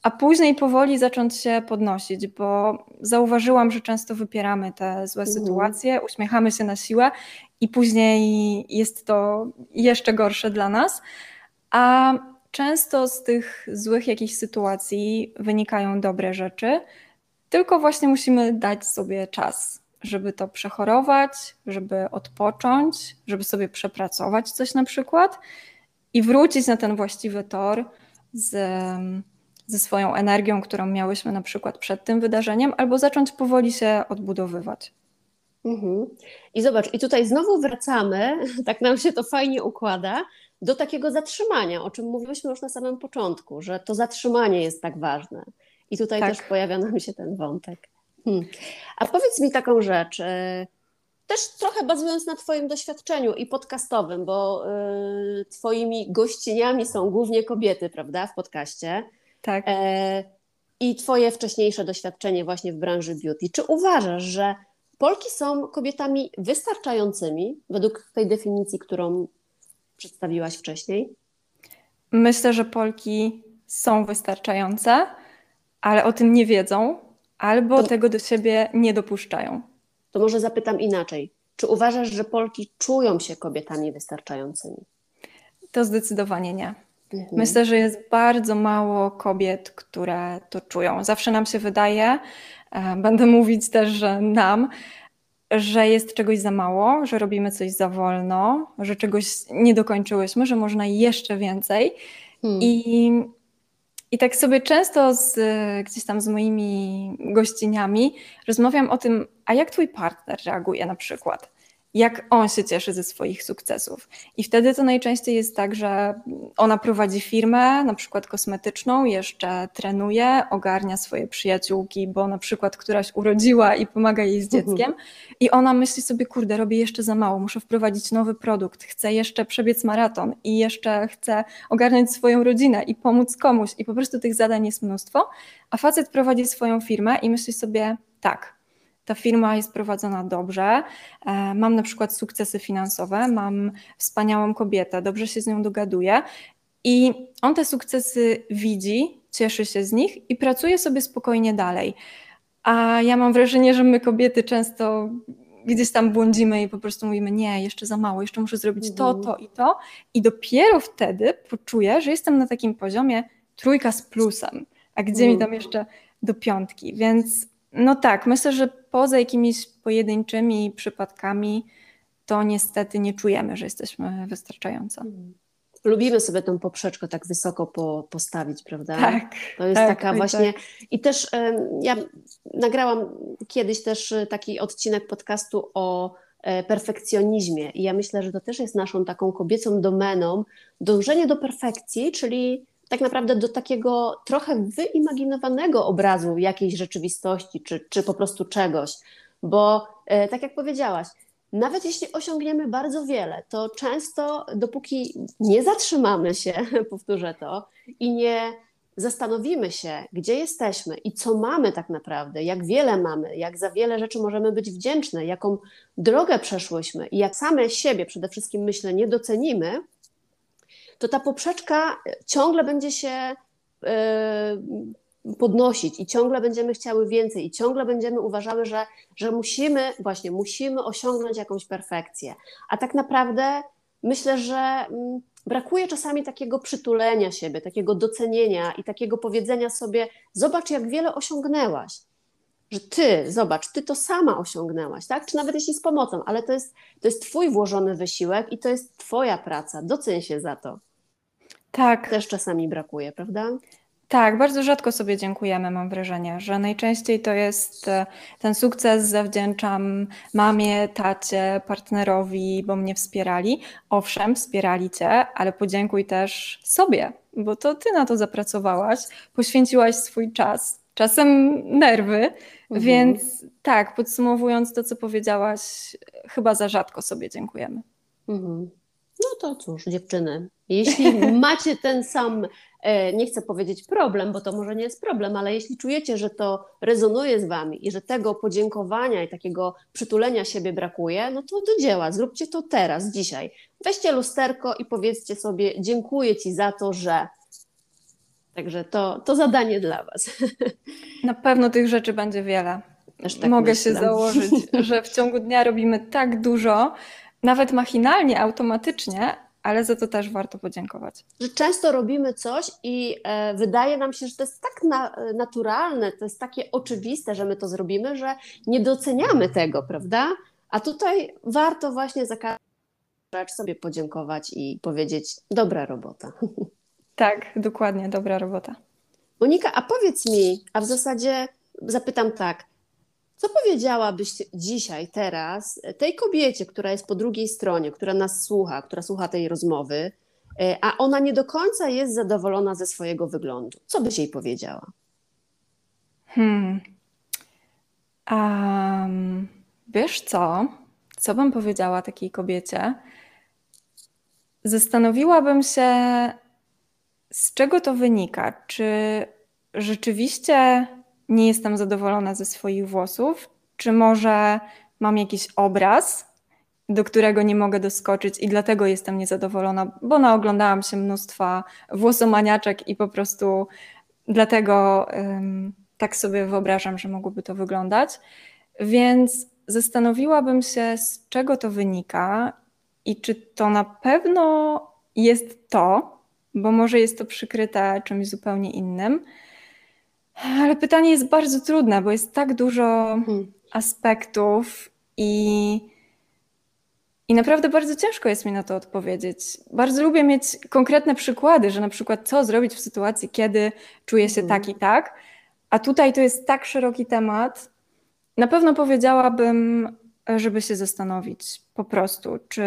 a 0.02 0.10
później 0.10 0.54
powoli 0.54 0.98
zacząć 0.98 1.36
się 1.36 1.62
podnosić, 1.68 2.26
bo 2.26 2.78
zauważyłam, 3.00 3.70
że 3.70 3.80
często 3.80 4.14
wypieramy 4.14 4.72
te 4.72 5.08
złe 5.08 5.22
mhm. 5.22 5.44
sytuacje, 5.44 6.00
uśmiechamy 6.00 6.52
się 6.52 6.64
na 6.64 6.76
siłę 6.76 7.10
i 7.60 7.68
później 7.68 8.66
jest 8.68 9.06
to 9.06 9.46
jeszcze 9.74 10.12
gorsze 10.12 10.50
dla 10.50 10.68
nas. 10.68 11.02
A 11.70 12.14
często 12.50 13.08
z 13.08 13.22
tych 13.22 13.68
złych 13.72 14.08
jakichś 14.08 14.34
sytuacji 14.34 15.34
wynikają 15.38 16.00
dobre 16.00 16.34
rzeczy, 16.34 16.80
tylko 17.54 17.78
właśnie 17.78 18.08
musimy 18.08 18.52
dać 18.52 18.86
sobie 18.86 19.26
czas, 19.26 19.82
żeby 20.02 20.32
to 20.32 20.48
przechorować, 20.48 21.32
żeby 21.66 22.10
odpocząć, 22.10 23.16
żeby 23.26 23.44
sobie 23.44 23.68
przepracować 23.68 24.50
coś 24.50 24.74
na 24.74 24.84
przykład 24.84 25.38
i 26.14 26.22
wrócić 26.22 26.66
na 26.66 26.76
ten 26.76 26.96
właściwy 26.96 27.44
tor 27.44 27.84
z 28.32 28.56
ze 29.66 29.78
swoją 29.78 30.14
energią, 30.14 30.62
którą 30.62 30.86
miałyśmy 30.86 31.32
na 31.32 31.42
przykład 31.42 31.78
przed 31.78 32.04
tym 32.04 32.20
wydarzeniem, 32.20 32.74
albo 32.76 32.98
zacząć 32.98 33.32
powoli 33.32 33.72
się 33.72 34.04
odbudowywać. 34.08 34.94
Mhm. 35.64 36.06
I 36.54 36.62
zobacz, 36.62 36.94
i 36.94 36.98
tutaj 36.98 37.26
znowu 37.26 37.60
wracamy, 37.60 38.38
tak 38.66 38.80
nam 38.80 38.98
się 38.98 39.12
to 39.12 39.22
fajnie 39.22 39.62
układa, 39.62 40.24
do 40.62 40.74
takiego 40.74 41.10
zatrzymania, 41.10 41.82
o 41.82 41.90
czym 41.90 42.04
mówiłyśmy 42.04 42.50
już 42.50 42.62
na 42.62 42.68
samym 42.68 42.98
początku, 42.98 43.62
że 43.62 43.80
to 43.80 43.94
zatrzymanie 43.94 44.62
jest 44.62 44.82
tak 44.82 44.98
ważne. 44.98 45.44
I 45.94 45.98
tutaj 45.98 46.20
tak. 46.20 46.36
też 46.36 46.46
pojawia 46.48 46.78
nam 46.78 47.00
się 47.00 47.12
ten 47.12 47.36
wątek. 47.36 47.88
Hmm. 48.24 48.44
A 48.98 49.06
powiedz 49.06 49.40
mi 49.40 49.50
taką 49.50 49.82
rzecz, 49.82 50.20
y, 50.20 50.66
też 51.26 51.48
trochę 51.58 51.86
bazując 51.86 52.26
na 52.26 52.36
Twoim 52.36 52.68
doświadczeniu 52.68 53.34
i 53.34 53.46
podcastowym, 53.46 54.24
bo 54.24 54.64
y, 55.40 55.44
Twoimi 55.44 56.12
gościniami 56.12 56.86
są 56.86 57.10
głównie 57.10 57.44
kobiety, 57.44 57.90
prawda, 57.90 58.26
w 58.26 58.34
podcaście. 58.34 59.02
Tak. 59.42 59.64
E, 59.66 60.24
I 60.80 60.96
Twoje 60.96 61.30
wcześniejsze 61.30 61.84
doświadczenie 61.84 62.44
właśnie 62.44 62.72
w 62.72 62.76
branży 62.76 63.14
beauty. 63.24 63.46
Czy 63.52 63.62
uważasz, 63.62 64.22
że 64.22 64.54
Polki 64.98 65.30
są 65.30 65.68
kobietami 65.68 66.30
wystarczającymi 66.38 67.60
według 67.70 68.10
tej 68.14 68.26
definicji, 68.26 68.78
którą 68.78 69.28
przedstawiłaś 69.96 70.56
wcześniej? 70.56 71.14
Myślę, 72.12 72.52
że 72.52 72.64
Polki 72.64 73.42
są 73.66 74.04
wystarczające, 74.04 75.06
ale 75.84 76.04
o 76.04 76.12
tym 76.12 76.32
nie 76.32 76.46
wiedzą 76.46 76.98
albo 77.38 77.82
to, 77.82 77.88
tego 77.88 78.08
do 78.08 78.18
siebie 78.18 78.68
nie 78.74 78.94
dopuszczają. 78.94 79.60
To 80.10 80.18
może 80.18 80.40
zapytam 80.40 80.80
inaczej. 80.80 81.30
Czy 81.56 81.66
uważasz, 81.66 82.10
że 82.10 82.24
Polki 82.24 82.70
czują 82.78 83.18
się 83.18 83.36
kobietami 83.36 83.92
wystarczającymi? 83.92 84.76
To 85.70 85.84
zdecydowanie 85.84 86.54
nie. 86.54 86.74
Mhm. 87.12 87.38
Myślę, 87.38 87.64
że 87.64 87.76
jest 87.76 87.98
bardzo 88.10 88.54
mało 88.54 89.10
kobiet, 89.10 89.70
które 89.70 90.40
to 90.50 90.60
czują. 90.60 91.04
Zawsze 91.04 91.30
nam 91.30 91.46
się 91.46 91.58
wydaje, 91.58 92.18
e, 92.70 92.96
będę 92.96 93.26
mówić 93.26 93.70
też, 93.70 93.90
że 93.90 94.20
nam, 94.20 94.68
że 95.50 95.88
jest 95.88 96.14
czegoś 96.14 96.38
za 96.38 96.50
mało, 96.50 97.06
że 97.06 97.18
robimy 97.18 97.50
coś 97.50 97.72
za 97.72 97.88
wolno, 97.88 98.66
że 98.78 98.96
czegoś 98.96 99.26
nie 99.50 99.74
dokończyłyśmy, 99.74 100.46
że 100.46 100.56
można 100.56 100.86
jeszcze 100.86 101.36
więcej. 101.36 101.94
Hmm. 102.42 102.62
I, 102.62 103.12
I 104.14 104.18
tak 104.18 104.36
sobie 104.36 104.60
często 104.60 105.14
z, 105.14 105.34
gdzieś 105.86 106.04
tam 106.04 106.20
z 106.20 106.28
moimi 106.28 107.16
gościniami 107.20 108.14
rozmawiam 108.48 108.90
o 108.90 108.98
tym, 108.98 109.26
a 109.46 109.54
jak 109.54 109.70
twój 109.70 109.88
partner 109.88 110.38
reaguje 110.46 110.86
na 110.86 110.96
przykład 110.96 111.53
jak 111.94 112.26
on 112.30 112.48
się 112.48 112.64
cieszy 112.64 112.92
ze 112.92 113.02
swoich 113.02 113.42
sukcesów. 113.42 114.08
I 114.36 114.44
wtedy 114.44 114.74
to 114.74 114.84
najczęściej 114.84 115.34
jest 115.34 115.56
tak, 115.56 115.74
że 115.74 116.20
ona 116.56 116.78
prowadzi 116.78 117.20
firmę, 117.20 117.84
na 117.84 117.94
przykład 117.94 118.26
kosmetyczną, 118.26 119.04
jeszcze 119.04 119.68
trenuje, 119.72 120.42
ogarnia 120.50 120.96
swoje 120.96 121.26
przyjaciółki, 121.28 122.08
bo 122.08 122.28
na 122.28 122.38
przykład 122.38 122.76
któraś 122.76 123.12
urodziła 123.14 123.74
i 123.74 123.86
pomaga 123.86 124.24
jej 124.24 124.42
z 124.42 124.54
mhm. 124.54 124.76
dzieckiem. 124.76 124.94
I 125.40 125.50
ona 125.50 125.74
myśli 125.74 126.02
sobie, 126.02 126.26
kurde, 126.26 126.56
robię 126.56 126.78
jeszcze 126.78 127.02
za 127.02 127.14
mało, 127.14 127.38
muszę 127.38 127.60
wprowadzić 127.60 128.12
nowy 128.12 128.34
produkt, 128.34 128.84
chcę 128.84 129.12
jeszcze 129.12 129.44
przebiec 129.44 129.84
maraton 129.84 130.34
i 130.44 130.58
jeszcze 130.58 131.08
chcę 131.08 131.44
ogarnąć 131.70 132.10
swoją 132.10 132.44
rodzinę 132.44 132.82
i 132.82 132.94
pomóc 132.94 133.36
komuś. 133.36 133.70
I 133.78 133.84
po 133.84 133.94
prostu 133.94 134.20
tych 134.20 134.34
zadań 134.34 134.66
jest 134.66 134.82
mnóstwo. 134.82 135.30
A 135.70 135.76
facet 135.76 136.08
prowadzi 136.08 136.46
swoją 136.46 136.80
firmę 136.80 137.18
i 137.22 137.30
myśli 137.30 137.52
sobie, 137.52 137.96
tak, 138.20 138.54
ta 139.04 139.14
firma 139.14 139.56
jest 139.56 139.72
prowadzona 139.72 140.24
dobrze, 140.24 140.82
e, 141.26 141.54
mam 141.54 141.74
na 141.74 141.82
przykład 141.82 142.16
sukcesy 142.16 142.58
finansowe, 142.58 143.28
mam 143.28 143.72
wspaniałą 143.98 144.54
kobietę, 144.54 145.02
dobrze 145.02 145.26
się 145.26 145.40
z 145.40 145.46
nią 145.46 145.62
dogaduję 145.62 146.22
i 146.84 147.12
on 147.42 147.54
te 147.54 147.64
sukcesy 147.64 148.46
widzi, 148.50 149.20
cieszy 149.30 149.66
się 149.66 149.84
z 149.84 149.92
nich 149.92 150.30
i 150.30 150.36
pracuje 150.36 150.78
sobie 150.78 151.00
spokojnie 151.00 151.54
dalej. 151.54 151.94
A 152.62 153.02
ja 153.02 153.16
mam 153.16 153.32
wrażenie, 153.32 153.74
że 153.74 153.84
my 153.84 154.00
kobiety 154.00 154.42
często 154.42 155.08
gdzieś 155.66 155.92
tam 155.92 156.12
błądzimy 156.12 156.62
i 156.62 156.68
po 156.68 156.78
prostu 156.78 157.06
mówimy, 157.06 157.30
nie, 157.30 157.62
jeszcze 157.62 157.86
za 157.86 157.96
mało, 157.96 158.20
jeszcze 158.20 158.40
muszę 158.40 158.56
zrobić 158.56 158.94
to, 158.94 159.10
mhm. 159.10 159.24
to 159.24 159.36
i 159.36 159.48
to. 159.48 159.78
I 160.14 160.22
dopiero 160.22 160.80
wtedy 160.80 161.34
poczuję, 161.50 162.00
że 162.00 162.10
jestem 162.10 162.38
na 162.38 162.46
takim 162.46 162.74
poziomie 162.74 163.24
trójka 163.56 163.92
z 163.92 164.02
plusem, 164.02 164.66
a 164.94 165.02
gdzie 165.02 165.26
mi 165.26 165.32
mhm. 165.32 165.38
tam 165.50 165.54
jeszcze 165.54 165.86
do 166.22 166.34
piątki. 166.34 166.94
Więc 166.94 167.46
no 167.74 167.94
tak, 167.94 168.26
myślę, 168.26 168.52
że 168.52 168.68
poza 168.68 169.18
jakimiś 169.18 169.66
pojedynczymi 169.66 170.72
przypadkami, 170.76 171.66
to 172.26 172.42
niestety 172.42 172.98
nie 172.98 173.14
czujemy, 173.14 173.56
że 173.56 173.66
jesteśmy 173.66 174.26
wystarczająco. 174.28 175.02
Hmm. 175.02 175.34
Lubimy 175.84 176.20
sobie 176.20 176.42
tą 176.42 176.58
poprzeczkę 176.58 177.08
tak 177.08 177.26
wysoko 177.26 177.66
po, 177.66 178.08
postawić, 178.10 178.62
prawda? 178.62 178.96
Tak. 178.96 179.34
To 179.58 179.66
jest 179.66 179.80
tak, 179.80 179.98
taka 179.98 180.14
właśnie. 180.14 180.52
Tak. 180.52 180.62
I 180.90 181.00
też 181.00 181.26
ja 181.82 181.96
nagrałam 182.54 183.08
kiedyś 183.48 183.82
też 183.82 184.12
e, 184.12 184.26
taki 184.26 184.60
odcinek 184.60 185.06
podcastu 185.06 185.70
o 185.74 186.14
e, 186.42 186.64
perfekcjonizmie. 186.64 187.70
I 187.70 187.82
ja 187.82 187.92
myślę, 187.92 188.22
że 188.22 188.32
to 188.32 188.40
też 188.40 188.58
jest 188.58 188.74
naszą 188.74 189.04
taką 189.04 189.32
kobiecą 189.32 189.80
domeną 189.80 190.44
dążenie 190.80 191.26
do 191.26 191.36
perfekcji, 191.36 192.12
czyli 192.12 192.66
tak 192.88 193.00
naprawdę 193.00 193.36
do 193.36 193.48
takiego 193.48 194.20
trochę 194.26 194.64
wyimaginowanego 194.64 195.86
obrazu 195.86 196.38
jakiejś 196.38 196.76
rzeczywistości, 196.76 197.60
czy, 197.60 197.86
czy 197.88 198.02
po 198.02 198.14
prostu 198.14 198.44
czegoś. 198.44 198.92
Bo 199.42 199.86
e, 200.06 200.28
tak 200.28 200.42
jak 200.42 200.54
powiedziałaś, 200.54 201.08
nawet 201.52 201.84
jeśli 201.84 202.12
osiągniemy 202.12 202.68
bardzo 202.68 203.06
wiele, 203.06 203.42
to 203.48 203.68
często 203.68 204.46
dopóki 204.56 205.14
nie 205.40 205.62
zatrzymamy 205.62 206.34
się, 206.34 206.52
powtórzę 206.90 207.34
to, 207.40 207.68
i 208.00 208.14
nie 208.14 208.52
zastanowimy 208.96 209.72
się, 209.72 210.04
gdzie 210.12 210.34
jesteśmy 210.34 210.96
i 210.96 211.12
co 211.12 211.38
mamy 211.38 211.72
tak 211.72 211.88
naprawdę, 211.88 212.42
jak 212.42 212.66
wiele 212.66 212.96
mamy, 212.96 213.36
jak 213.36 213.58
za 213.58 213.70
wiele 213.70 213.98
rzeczy 213.98 214.18
możemy 214.18 214.52
być 214.52 214.70
wdzięczne, 214.70 215.26
jaką 215.26 215.58
drogę 215.98 216.38
przeszłyśmy 216.38 217.06
i 217.06 217.18
jak 217.18 217.36
same 217.36 217.70
siebie 217.70 218.06
przede 218.06 218.28
wszystkim 218.28 218.62
myślę 218.62 218.94
nie 218.94 219.08
docenimy, 219.08 219.80
to 220.98 221.08
ta 221.08 221.20
poprzeczka 221.20 221.96
ciągle 222.26 222.64
będzie 222.64 222.92
się 222.92 223.34
e, 223.84 224.56
podnosić 225.38 226.00
i 226.00 226.06
ciągle 226.06 226.40
będziemy 226.40 226.74
chciały 226.74 227.08
więcej 227.08 227.46
i 227.46 227.50
ciągle 227.50 227.84
będziemy 227.84 228.20
uważały, 228.20 228.64
że, 228.64 228.86
że 229.16 229.30
musimy, 229.30 229.92
właśnie 229.98 230.30
musimy 230.30 230.84
osiągnąć 230.84 231.36
jakąś 231.36 231.64
perfekcję. 231.64 232.34
A 232.68 232.76
tak 232.76 232.94
naprawdę 232.94 233.62
myślę, 234.02 234.38
że 234.38 234.56
mm, 234.56 235.20
brakuje 235.46 235.88
czasami 235.88 236.22
takiego 236.22 236.58
przytulenia 236.58 237.32
siebie, 237.32 237.60
takiego 237.60 237.94
docenienia 237.94 238.72
i 238.72 238.84
takiego 238.84 239.18
powiedzenia 239.18 239.70
sobie: 239.70 240.08
Zobacz, 240.32 240.70
jak 240.70 240.88
wiele 240.88 241.14
osiągnęłaś. 241.14 242.00
Że 242.74 242.80
ty, 242.80 243.32
zobacz, 243.32 243.72
ty 243.72 243.82
to 243.82 243.94
sama 243.94 244.38
osiągnęłaś, 244.38 245.06
tak? 245.06 245.26
Czy 245.26 245.36
nawet 245.36 245.54
jeśli 245.54 245.74
z 245.74 245.80
pomocą, 245.80 246.24
ale 246.24 246.42
to 246.42 246.52
jest, 246.52 246.74
to 247.00 247.08
jest 247.08 247.22
twój 247.22 247.50
włożony 247.50 247.94
wysiłek 247.94 248.52
i 248.52 248.58
to 248.58 248.68
jest 248.68 248.96
twoja 248.96 249.38
praca. 249.38 249.82
Doceń 249.82 250.22
się 250.22 250.40
za 250.40 250.56
to. 250.56 250.78
Tak. 251.70 252.10
Też 252.10 252.28
czasami 252.28 252.68
brakuje, 252.68 253.12
prawda? 253.12 253.50
Tak, 254.08 254.38
bardzo 254.38 254.62
rzadko 254.62 254.92
sobie 254.92 255.16
dziękujemy, 255.16 255.70
mam 255.70 255.88
wrażenie, 255.88 256.40
że 256.40 256.58
najczęściej 256.58 257.20
to 257.20 257.32
jest 257.32 257.88
e, 257.88 258.06
ten 258.38 258.54
sukces 258.54 259.08
zawdzięczam 259.08 260.06
mamie, 260.34 260.88
tacie, 260.88 261.60
partnerowi, 261.66 262.64
bo 262.66 262.76
mnie 262.76 262.94
wspierali. 262.94 263.60
Owszem, 263.90 264.34
wspierali 264.34 264.90
cię, 264.90 265.10
ale 265.10 265.52
podziękuj 265.52 266.04
też 266.04 266.60
sobie, 266.64 267.12
bo 267.36 267.56
to 267.56 267.74
ty 267.74 267.92
na 267.92 268.06
to 268.06 268.16
zapracowałaś, 268.16 268.98
poświęciłaś 269.34 269.96
swój 269.96 270.32
czas, 270.32 270.83
czasem 270.94 271.60
nerwy, 271.78 272.16
mhm. 272.16 272.80
więc 272.80 273.46
tak, 273.62 273.94
podsumowując 273.94 274.74
to, 274.74 274.84
co 274.84 274.96
powiedziałaś, 274.96 275.96
chyba 276.28 276.54
za 276.54 276.68
rzadko 276.68 277.02
sobie 277.02 277.30
dziękujemy. 277.30 277.82
Mhm. 278.28 278.70
No 279.20 279.28
to 279.40 279.56
cóż, 279.56 279.84
dziewczyny, 279.84 280.48
jeśli 280.68 281.12
macie 281.46 281.76
ten 281.76 282.04
sam, 282.04 282.46
e, 282.82 283.12
nie 283.12 283.26
chcę 283.26 283.42
powiedzieć 283.42 283.84
problem, 283.84 284.32
bo 284.32 284.40
to 284.40 284.52
może 284.52 284.76
nie 284.76 284.82
jest 284.82 285.00
problem, 285.00 285.36
ale 285.36 285.54
jeśli 285.54 285.76
czujecie, 285.76 286.16
że 286.16 286.30
to 286.30 286.64
rezonuje 286.80 287.40
z 287.40 287.48
wami 287.48 287.86
i 287.86 287.90
że 287.90 288.00
tego 288.00 288.34
podziękowania 288.34 289.22
i 289.22 289.28
takiego 289.28 289.74
przytulenia 289.92 290.44
siebie 290.44 290.72
brakuje, 290.72 291.30
no 291.30 291.42
to 291.42 291.60
do 291.60 291.82
dzieła, 291.82 292.12
zróbcie 292.12 292.46
to 292.46 292.62
teraz, 292.62 293.12
dzisiaj. 293.12 293.50
Weźcie 293.84 294.12
lusterko 294.12 294.74
i 294.74 294.84
powiedzcie 294.84 295.36
sobie: 295.36 295.80
Dziękuję 295.80 296.36
ci 296.36 296.52
za 296.52 296.72
to, 296.72 296.92
że. 296.92 297.28
Także 298.54 298.84
to, 298.84 299.20
to 299.20 299.36
zadanie 299.36 299.80
dla 299.80 300.04
Was. 300.04 300.30
Na 301.24 301.34
pewno 301.34 301.70
tych 301.70 301.88
rzeczy 301.88 302.12
będzie 302.12 302.42
wiele. 302.42 302.80
Tak 303.40 303.50
Mogę 303.50 303.70
myślę. 303.70 303.92
się 303.92 303.98
założyć, 303.98 304.50
że 304.88 305.02
w 305.02 305.08
ciągu 305.08 305.40
dnia 305.40 305.64
robimy 305.64 306.00
tak 306.00 306.40
dużo, 306.40 306.94
nawet 307.42 307.72
machinalnie, 307.72 308.40
automatycznie, 308.40 309.36
ale 309.62 309.84
za 309.84 309.96
to 309.96 310.08
też 310.08 310.30
warto 310.30 310.58
podziękować. 310.58 311.24
Że 311.40 311.48
często 311.48 311.92
robimy 311.92 312.34
coś 312.34 312.70
i 312.82 313.16
e, 313.24 313.54
wydaje 313.54 313.96
nam 313.96 314.12
się, 314.12 314.26
że 314.26 314.36
to 314.36 314.42
jest 314.42 314.62
tak 314.62 314.82
na, 314.90 315.16
naturalne, 315.34 316.12
to 316.12 316.24
jest 316.24 316.40
takie 316.40 316.70
oczywiste, 316.72 317.34
że 317.34 317.44
my 317.44 317.56
to 317.56 317.68
zrobimy, 317.68 318.16
że 318.16 318.34
nie 318.66 318.80
doceniamy 318.80 319.48
tego, 319.48 319.82
prawda? 319.82 320.28
A 320.70 320.80
tutaj 320.80 321.34
warto 321.44 321.92
właśnie 321.92 322.26
za 322.26 322.36
każdą 322.36 322.64
rzecz 323.34 323.50
sobie 323.50 323.74
podziękować 323.74 324.50
i 324.52 324.78
powiedzieć: 324.82 325.36
dobra 325.50 325.86
robota. 325.86 326.32
Tak, 327.16 327.46
dokładnie, 327.56 328.08
dobra 328.08 328.38
robota. 328.38 328.74
Monika, 329.40 329.72
a 329.72 329.82
powiedz 329.82 330.26
mi, 330.26 330.64
a 330.72 330.80
w 330.80 330.84
zasadzie 330.84 331.48
zapytam 331.82 332.32
tak, 332.32 332.64
co 333.36 333.48
powiedziałabyś 333.48 334.32
dzisiaj, 334.54 335.08
teraz 335.08 335.80
tej 335.98 336.14
kobiecie, 336.14 336.66
która 336.66 336.90
jest 336.90 337.06
po 337.06 337.14
drugiej 337.14 337.48
stronie, 337.48 337.92
która 337.92 338.14
nas 338.14 338.44
słucha, 338.44 338.82
która 338.82 339.02
słucha 339.02 339.28
tej 339.28 339.48
rozmowy, 339.48 340.12
e, 340.60 340.78
a 340.82 340.96
ona 340.98 341.18
nie 341.18 341.32
do 341.32 341.44
końca 341.44 341.88
jest 341.88 342.14
zadowolona 342.14 342.74
ze 342.74 342.86
swojego 342.86 343.26
wyglądu? 343.26 343.78
Co 343.86 344.00
byś 344.00 344.18
jej 344.18 344.28
powiedziała? 344.28 344.86
Hmm. 346.26 346.80
Um, 348.30 349.48
wiesz 349.88 350.20
co? 350.20 350.66
Co 351.16 351.34
bym 351.34 351.52
powiedziała 351.52 352.02
takiej 352.02 352.30
kobiecie? 352.30 352.94
Zastanowiłabym 354.64 355.62
się, 355.62 355.92
z 357.32 357.54
czego 357.54 357.80
to 357.80 357.94
wynika. 357.94 358.52
Czy 358.66 358.84
rzeczywiście 359.74 360.86
nie 361.28 361.46
jestem 361.46 361.76
zadowolona 361.76 362.34
ze 362.34 362.44
swoich 362.44 362.88
włosów, 362.88 363.50
czy 363.76 363.92
może 363.92 364.60
mam 365.00 365.18
jakiś 365.18 365.48
obraz, 365.56 366.34
do 366.88 367.04
którego 367.04 367.42
nie 367.42 367.54
mogę 367.54 367.80
doskoczyć 367.80 368.38
i 368.38 368.48
dlatego 368.48 368.86
jestem 368.86 369.18
niezadowolona, 369.18 369.98
bo 370.02 370.18
naoglądałam 370.18 370.82
się 370.82 370.96
mnóstwa 370.96 371.64
włosomaniaczek 371.92 372.88
i 372.88 372.96
po 372.96 373.08
prostu 373.08 373.68
dlatego 374.28 375.06
um, 375.12 375.72
tak 375.98 376.16
sobie 376.16 376.46
wyobrażam, 376.46 376.98
że 376.98 377.08
mogłoby 377.08 377.42
to 377.42 377.54
wyglądać. 377.54 378.20
Więc 378.80 379.46
zastanowiłabym 379.66 380.62
się, 380.62 380.98
z 380.98 381.28
czego 381.28 381.56
to 381.56 381.70
wynika 381.70 382.52
i 383.04 383.20
czy 383.20 383.34
to 383.34 383.70
na 383.70 383.84
pewno 383.84 384.80
jest 385.16 385.70
to, 385.70 386.13
bo 386.54 386.72
może 386.72 387.00
jest 387.00 387.18
to 387.18 387.24
przykryte 387.24 388.02
czymś 388.04 388.28
zupełnie 388.28 388.70
innym. 388.70 389.24
Ale 390.34 390.76
pytanie 390.76 391.10
jest 391.10 391.28
bardzo 391.28 391.60
trudne, 391.60 392.02
bo 392.02 392.10
jest 392.10 392.32
tak 392.32 392.54
dużo 392.54 392.82
hmm. 393.26 393.52
aspektów 393.72 394.90
i, 395.16 395.80
i 397.28 397.34
naprawdę 397.34 397.68
bardzo 397.68 397.96
ciężko 397.96 398.28
jest 398.28 398.44
mi 398.44 398.52
na 398.52 398.62
to 398.62 398.76
odpowiedzieć. 398.76 399.38
Bardzo 399.72 400.02
lubię 400.02 400.24
mieć 400.24 400.44
konkretne 400.68 401.14
przykłady, 401.14 401.70
że 401.70 401.80
na 401.80 401.88
przykład 401.88 402.28
co 402.28 402.44
zrobić 402.44 402.74
w 402.74 402.80
sytuacji, 402.80 403.28
kiedy 403.28 403.72
czuję 404.06 404.28
się 404.28 404.42
tak 404.42 404.68
i 404.68 404.74
tak, 404.74 405.14
a 405.70 405.78
tutaj 405.78 406.12
to 406.12 406.20
jest 406.20 406.46
tak 406.46 406.64
szeroki 406.64 407.06
temat. 407.06 407.70
Na 408.36 408.46
pewno 408.46 408.74
powiedziałabym, 408.74 409.88
żeby 410.36 410.62
się 410.62 410.76
zastanowić 410.76 411.62
po 411.74 411.84
prostu, 411.84 412.38
czy 412.48 412.62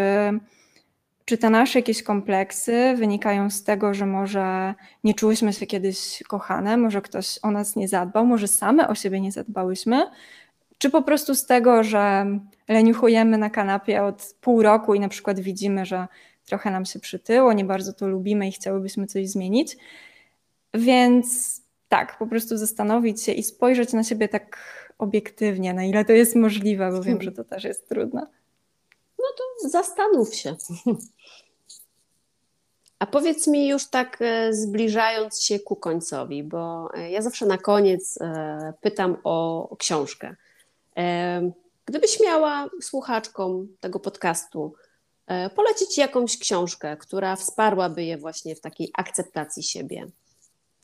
czy 1.27 1.37
te 1.37 1.49
nasze 1.49 1.79
jakieś 1.79 2.03
kompleksy 2.03 2.95
wynikają 2.97 3.49
z 3.49 3.63
tego, 3.63 3.93
że 3.93 4.05
może 4.05 4.73
nie 5.03 5.13
czułyśmy 5.13 5.53
się 5.53 5.65
kiedyś 5.65 6.23
kochane, 6.27 6.77
może 6.77 7.01
ktoś 7.01 7.39
o 7.41 7.51
nas 7.51 7.75
nie 7.75 7.87
zadbał, 7.87 8.25
może 8.25 8.47
same 8.47 8.87
o 8.87 8.95
siebie 8.95 9.21
nie 9.21 9.31
zadbałyśmy, 9.31 10.05
czy 10.77 10.89
po 10.89 11.01
prostu 11.01 11.35
z 11.35 11.45
tego, 11.45 11.83
że 11.83 12.25
leniuchujemy 12.67 13.37
na 13.37 13.49
kanapie 13.49 14.03
od 14.03 14.35
pół 14.41 14.61
roku 14.61 14.93
i 14.93 14.99
na 14.99 15.09
przykład 15.09 15.39
widzimy, 15.39 15.85
że 15.85 16.07
trochę 16.45 16.71
nam 16.71 16.85
się 16.85 16.99
przytyło, 16.99 17.53
nie 17.53 17.65
bardzo 17.65 17.93
to 17.93 18.07
lubimy 18.07 18.47
i 18.47 18.51
chciałybyśmy 18.51 19.07
coś 19.07 19.29
zmienić. 19.29 19.77
Więc 20.73 21.61
tak, 21.89 22.17
po 22.17 22.27
prostu 22.27 22.57
zastanowić 22.57 23.23
się 23.23 23.31
i 23.31 23.43
spojrzeć 23.43 23.93
na 23.93 24.03
siebie 24.03 24.27
tak 24.27 24.57
obiektywnie, 24.97 25.73
na 25.73 25.83
ile 25.83 26.05
to 26.05 26.13
jest 26.13 26.35
możliwe, 26.35 26.91
bo 26.91 27.01
wiem, 27.01 27.21
że 27.21 27.31
to 27.31 27.43
też 27.43 27.63
jest 27.63 27.89
trudne. 27.89 28.27
No 29.27 29.33
to 29.37 29.69
zastanów 29.69 30.35
się. 30.35 30.55
A 32.99 33.05
powiedz 33.05 33.47
mi 33.47 33.67
już 33.67 33.87
tak 33.87 34.17
e, 34.21 34.53
zbliżając 34.53 35.41
się 35.41 35.59
ku 35.59 35.75
końcowi, 35.75 36.43
bo 36.43 36.89
e, 36.93 37.11
ja 37.11 37.21
zawsze 37.21 37.45
na 37.45 37.57
koniec 37.57 38.21
e, 38.21 38.73
pytam 38.81 39.17
o 39.23 39.75
książkę. 39.79 40.35
Gdybyś 41.85 42.19
miała 42.19 42.69
słuchaczkom 42.81 43.67
tego 43.79 43.99
podcastu 43.99 44.73
polecić 45.55 45.97
jakąś 45.97 46.37
książkę, 46.37 46.97
która 46.97 47.35
wsparłaby 47.35 48.03
je 48.03 48.17
właśnie 48.17 48.55
w 48.55 48.61
takiej 48.61 48.91
akceptacji 48.93 49.63
siebie, 49.63 50.07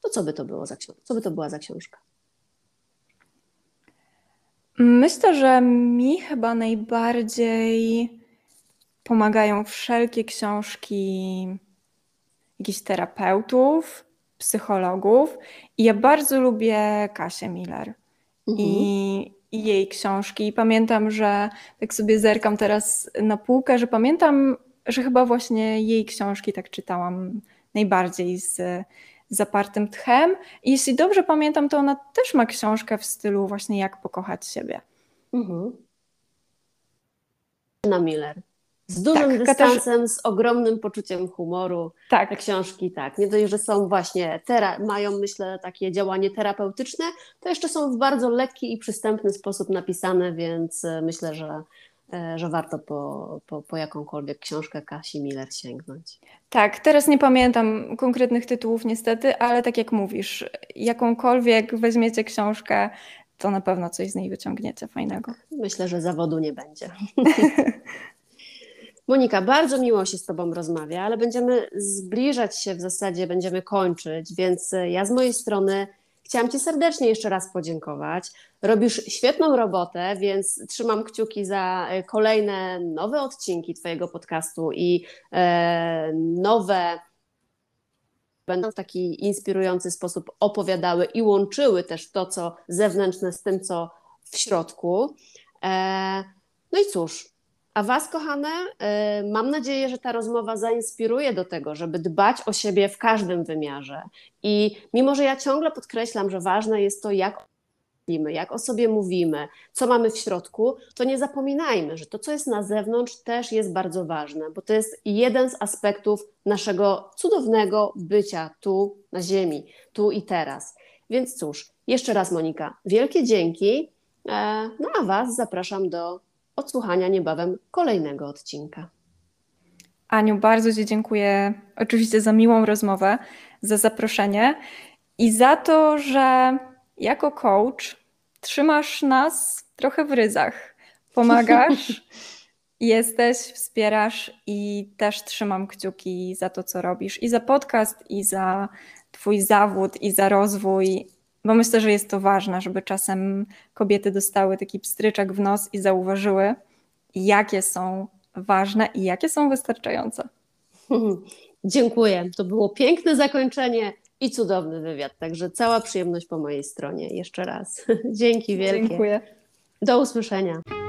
to 0.02 0.10
co 0.10 0.24
by 0.24 0.34
to 0.34 0.46
było 0.46 0.66
za? 0.66 0.78
Co 1.04 1.14
by 1.14 1.22
to 1.22 1.32
była 1.32 1.50
za 1.50 1.60
książka? 1.60 1.98
Myślę, 4.78 5.36
że 5.36 5.62
mi 5.62 6.22
chyba 6.22 6.56
najbardziej 6.56 8.10
pomagają 9.04 9.64
wszelkie 9.64 10.24
książki 10.24 11.48
jakichś 12.60 12.82
terapeutów, 12.82 14.06
psychologów. 14.38 15.38
I 15.78 15.84
ja 15.84 15.94
bardzo 15.94 16.42
lubię 16.42 17.10
Kasię 17.14 17.50
Miller 17.50 17.94
mhm. 18.48 18.70
i, 18.70 19.34
i, 19.52 19.64
jej 19.64 19.88
książki. 19.88 20.48
I 20.48 20.54
pamiętam, 20.54 21.12
że 21.12 21.50
tak 21.80 21.94
sobie 21.94 22.20
zerkam 22.20 22.58
teraz 22.58 23.10
na 23.22 23.38
półkę, 23.38 23.80
że 23.80 23.88
pamiętam, 23.88 24.58
że 24.86 25.04
chyba 25.04 25.26
właśnie 25.26 25.82
jej 25.82 26.06
książki 26.06 26.54
tak 26.54 26.70
czytałam 26.70 27.42
najbardziej 27.74 28.38
z 28.38 28.86
zapartym 29.30 29.88
tchem. 29.88 30.36
I 30.64 30.72
jeśli 30.72 30.96
dobrze 30.96 31.24
pamiętam, 31.24 31.70
to 31.70 31.78
ona 31.78 31.96
też 31.96 32.34
ma 32.34 32.46
książkę 32.46 32.98
w 32.98 33.06
stylu 33.06 33.48
właśnie 33.48 33.80
jak 33.80 34.02
pokochać 34.02 34.48
siebie. 34.48 34.82
Mhm. 35.34 35.78
Na 37.86 38.00
Miller. 38.00 38.42
Z 38.88 39.04
dużym 39.04 39.30
tak, 39.30 39.40
dystansem, 39.40 40.08
z 40.08 40.20
ogromnym 40.24 40.80
poczuciem 40.80 41.28
humoru. 41.28 41.92
Tak. 42.10 42.30
Te 42.30 42.36
książki, 42.36 42.92
tak. 42.92 43.18
Nie 43.18 43.28
dość, 43.28 43.50
że 43.50 43.58
są 43.58 43.88
właśnie, 43.88 44.42
tera- 44.46 44.80
mają 44.80 45.12
myślę 45.20 45.60
takie 45.62 45.92
działanie 45.92 46.32
terapeutyczne, 46.32 47.06
to 47.40 47.50
jeszcze 47.50 47.70
są 47.70 47.92
w 47.92 47.98
bardzo 47.98 48.30
lekki 48.30 48.74
i 48.74 48.78
przystępny 48.78 49.30
sposób 49.30 49.70
napisane, 49.70 50.34
więc 50.34 50.86
e, 50.86 51.02
myślę, 51.02 51.36
że, 51.36 51.64
e, 52.14 52.40
że 52.40 52.50
warto 52.50 52.80
po, 52.80 53.40
po, 53.48 53.62
po 53.62 53.78
jakąkolwiek 53.78 54.40
książkę 54.40 54.82
Kasi 54.82 55.24
Miller 55.24 55.54
sięgnąć. 55.54 56.20
Tak, 56.50 56.80
teraz 56.80 57.08
nie 57.08 57.18
pamiętam 57.18 57.98
konkretnych 57.98 58.46
tytułów 58.46 58.86
niestety, 58.86 59.38
ale 59.38 59.62
tak 59.64 59.78
jak 59.78 59.92
mówisz, 59.92 60.50
jakąkolwiek 60.76 61.76
weźmiecie 61.80 62.24
książkę, 62.24 62.90
to 63.38 63.52
na 63.52 63.62
pewno 63.62 63.90
coś 63.90 64.12
z 64.12 64.16
niej 64.16 64.30
wyciągniecie 64.30 64.88
fajnego. 64.88 65.32
Myślę, 65.52 65.88
że 65.88 66.02
zawodu 66.02 66.40
nie 66.40 66.54
będzie. 66.54 66.90
Monika, 69.08 69.42
bardzo 69.42 69.78
miło 69.78 70.06
się 70.06 70.18
z 70.18 70.26
Tobą 70.26 70.54
rozmawia, 70.54 71.02
ale 71.02 71.18
będziemy 71.18 71.70
zbliżać 71.76 72.60
się 72.60 72.76
w 72.76 72.82
zasadzie, 72.82 73.28
będziemy 73.28 73.62
kończyć, 73.62 74.36
więc 74.36 74.72
ja 74.90 75.06
z 75.06 75.12
mojej 75.12 75.34
strony 75.34 75.88
chciałam 76.24 76.50
Ci 76.50 76.60
serdecznie 76.60 77.08
jeszcze 77.08 77.30
raz 77.30 77.54
podziękować. 77.54 78.32
Robisz 78.62 79.06
świetną 79.06 79.56
robotę, 79.56 80.16
więc 80.20 80.68
trzymam 80.68 81.04
kciuki 81.04 81.46
za 81.46 81.88
e, 81.90 82.04
kolejne 82.04 82.80
nowe 82.80 83.22
odcinki 83.22 83.74
Twojego 83.74 84.08
podcastu 84.08 84.72
i 84.72 85.06
e, 85.32 86.12
nowe 86.16 87.00
będą 88.46 88.72
w 88.72 88.76
taki 88.76 89.26
inspirujący 89.26 89.92
sposób 89.92 90.32
opowiadały 90.40 91.06
i 91.06 91.22
łączyły 91.22 91.84
też 91.84 92.12
to, 92.12 92.26
co 92.26 92.56
zewnętrzne 92.68 93.32
z 93.32 93.42
tym, 93.42 93.60
co 93.60 93.90
w 94.24 94.38
środku. 94.38 95.16
E, 95.64 96.24
no 96.72 96.80
i 96.80 96.86
cóż, 96.86 97.33
a 97.74 97.84
Was, 97.84 98.08
kochane, 98.08 98.50
e, 98.80 99.24
mam 99.24 99.50
nadzieję, 99.50 99.90
że 99.90 99.98
ta 99.98 100.12
rozmowa 100.12 100.58
zainspiruje 100.58 101.34
do 101.34 101.46
tego, 101.46 101.76
żeby 101.76 102.00
dbać 102.00 102.38
o 102.46 102.54
siebie 102.54 102.90
w 102.90 102.98
każdym 102.98 103.44
wymiarze. 103.44 104.02
I 104.44 104.78
mimo, 104.94 105.16
że 105.16 105.24
ja 105.24 105.36
ciągle 105.36 105.72
podkreślam, 105.72 106.30
że 106.30 106.40
ważne 106.40 106.82
jest 106.82 107.04
to, 107.04 107.12
jak 107.12 107.48
myślimy, 108.08 108.34
jak 108.34 108.52
o 108.52 108.60
sobie 108.60 108.88
mówimy, 108.88 109.48
co 109.74 109.88
mamy 109.88 110.12
w 110.12 110.18
środku, 110.18 110.76
to 110.96 111.04
nie 111.04 111.18
zapominajmy, 111.18 111.98
że 111.98 112.06
to, 112.06 112.20
co 112.20 112.32
jest 112.32 112.48
na 112.48 112.64
zewnątrz, 112.64 113.16
też 113.16 113.52
jest 113.52 113.74
bardzo 113.74 114.06
ważne, 114.06 114.52
bo 114.52 114.62
to 114.62 114.74
jest 114.74 115.02
jeden 115.06 115.50
z 115.50 115.56
aspektów 115.60 116.24
naszego 116.46 117.10
cudownego 117.16 117.94
bycia 117.96 118.50
tu 118.60 118.98
na 119.12 119.22
Ziemi, 119.22 119.66
tu 119.94 120.12
i 120.12 120.22
teraz. 120.22 120.76
Więc 121.10 121.36
cóż, 121.36 121.72
jeszcze 121.88 122.14
raz, 122.14 122.32
Monika, 122.32 122.78
wielkie 122.86 123.24
dzięki. 123.24 123.92
E, 124.30 124.70
no 124.80 124.90
a 125.00 125.04
Was 125.04 125.36
zapraszam 125.36 125.90
do 125.90 126.20
odsłuchania 126.56 127.08
niebawem 127.08 127.58
kolejnego 127.72 128.28
odcinka. 128.28 128.90
Aniu, 130.08 130.38
bardzo 130.38 130.74
Ci 130.74 130.86
dziękuję 130.86 131.54
oczywiście 131.76 132.22
za 132.22 132.34
miłą 132.34 132.66
rozmowę, 132.66 133.18
za 133.62 133.78
zaproszenie 133.78 134.56
i 135.18 135.32
za 135.32 135.56
to, 135.56 135.98
że 135.98 136.58
jako 136.98 137.32
coach 137.32 138.04
trzymasz 138.40 139.02
nas 139.02 139.66
trochę 139.76 140.06
w 140.06 140.12
ryzach. 140.12 140.76
Pomagasz, 141.16 142.08
jesteś, 142.80 143.38
wspierasz 143.38 144.42
i 144.48 144.90
też 144.98 145.24
trzymam 145.24 145.68
kciuki 145.68 146.36
za 146.36 146.50
to, 146.50 146.64
co 146.64 146.82
robisz 146.82 147.24
i 147.24 147.30
za 147.30 147.40
podcast, 147.40 148.04
i 148.10 148.24
za 148.24 148.70
Twój 149.12 149.42
zawód, 149.42 150.02
i 150.02 150.12
za 150.12 150.30
rozwój, 150.30 151.08
bo 151.46 151.54
myślę, 151.54 151.82
że 151.82 151.92
jest 151.92 152.10
to 152.10 152.20
ważne, 152.20 152.62
żeby 152.62 152.82
czasem 152.82 153.46
kobiety 153.74 154.12
dostały 154.12 154.58
taki 154.58 154.80
pstryczek 154.80 155.34
w 155.34 155.40
nos 155.40 155.70
i 155.74 155.80
zauważyły, 155.80 156.56
jakie 157.16 157.62
są 157.62 158.08
ważne 158.36 158.90
i 158.94 159.04
jakie 159.04 159.30
są 159.30 159.50
wystarczające. 159.50 160.28
Dziękuję. 161.64 162.30
To 162.38 162.44
było 162.44 162.70
piękne 162.70 163.16
zakończenie 163.16 163.94
i 164.20 164.32
cudowny 164.32 164.82
wywiad. 164.82 165.18
Także 165.20 165.52
cała 165.52 165.82
przyjemność 165.82 166.26
po 166.26 166.38
mojej 166.38 166.64
stronie. 166.64 167.08
Jeszcze 167.08 167.44
raz. 167.44 167.86
Dzięki 168.12 168.58
wielkie. 168.58 168.88
Dziękuję. 168.88 169.22
Do 169.82 170.02
usłyszenia. 170.02 170.83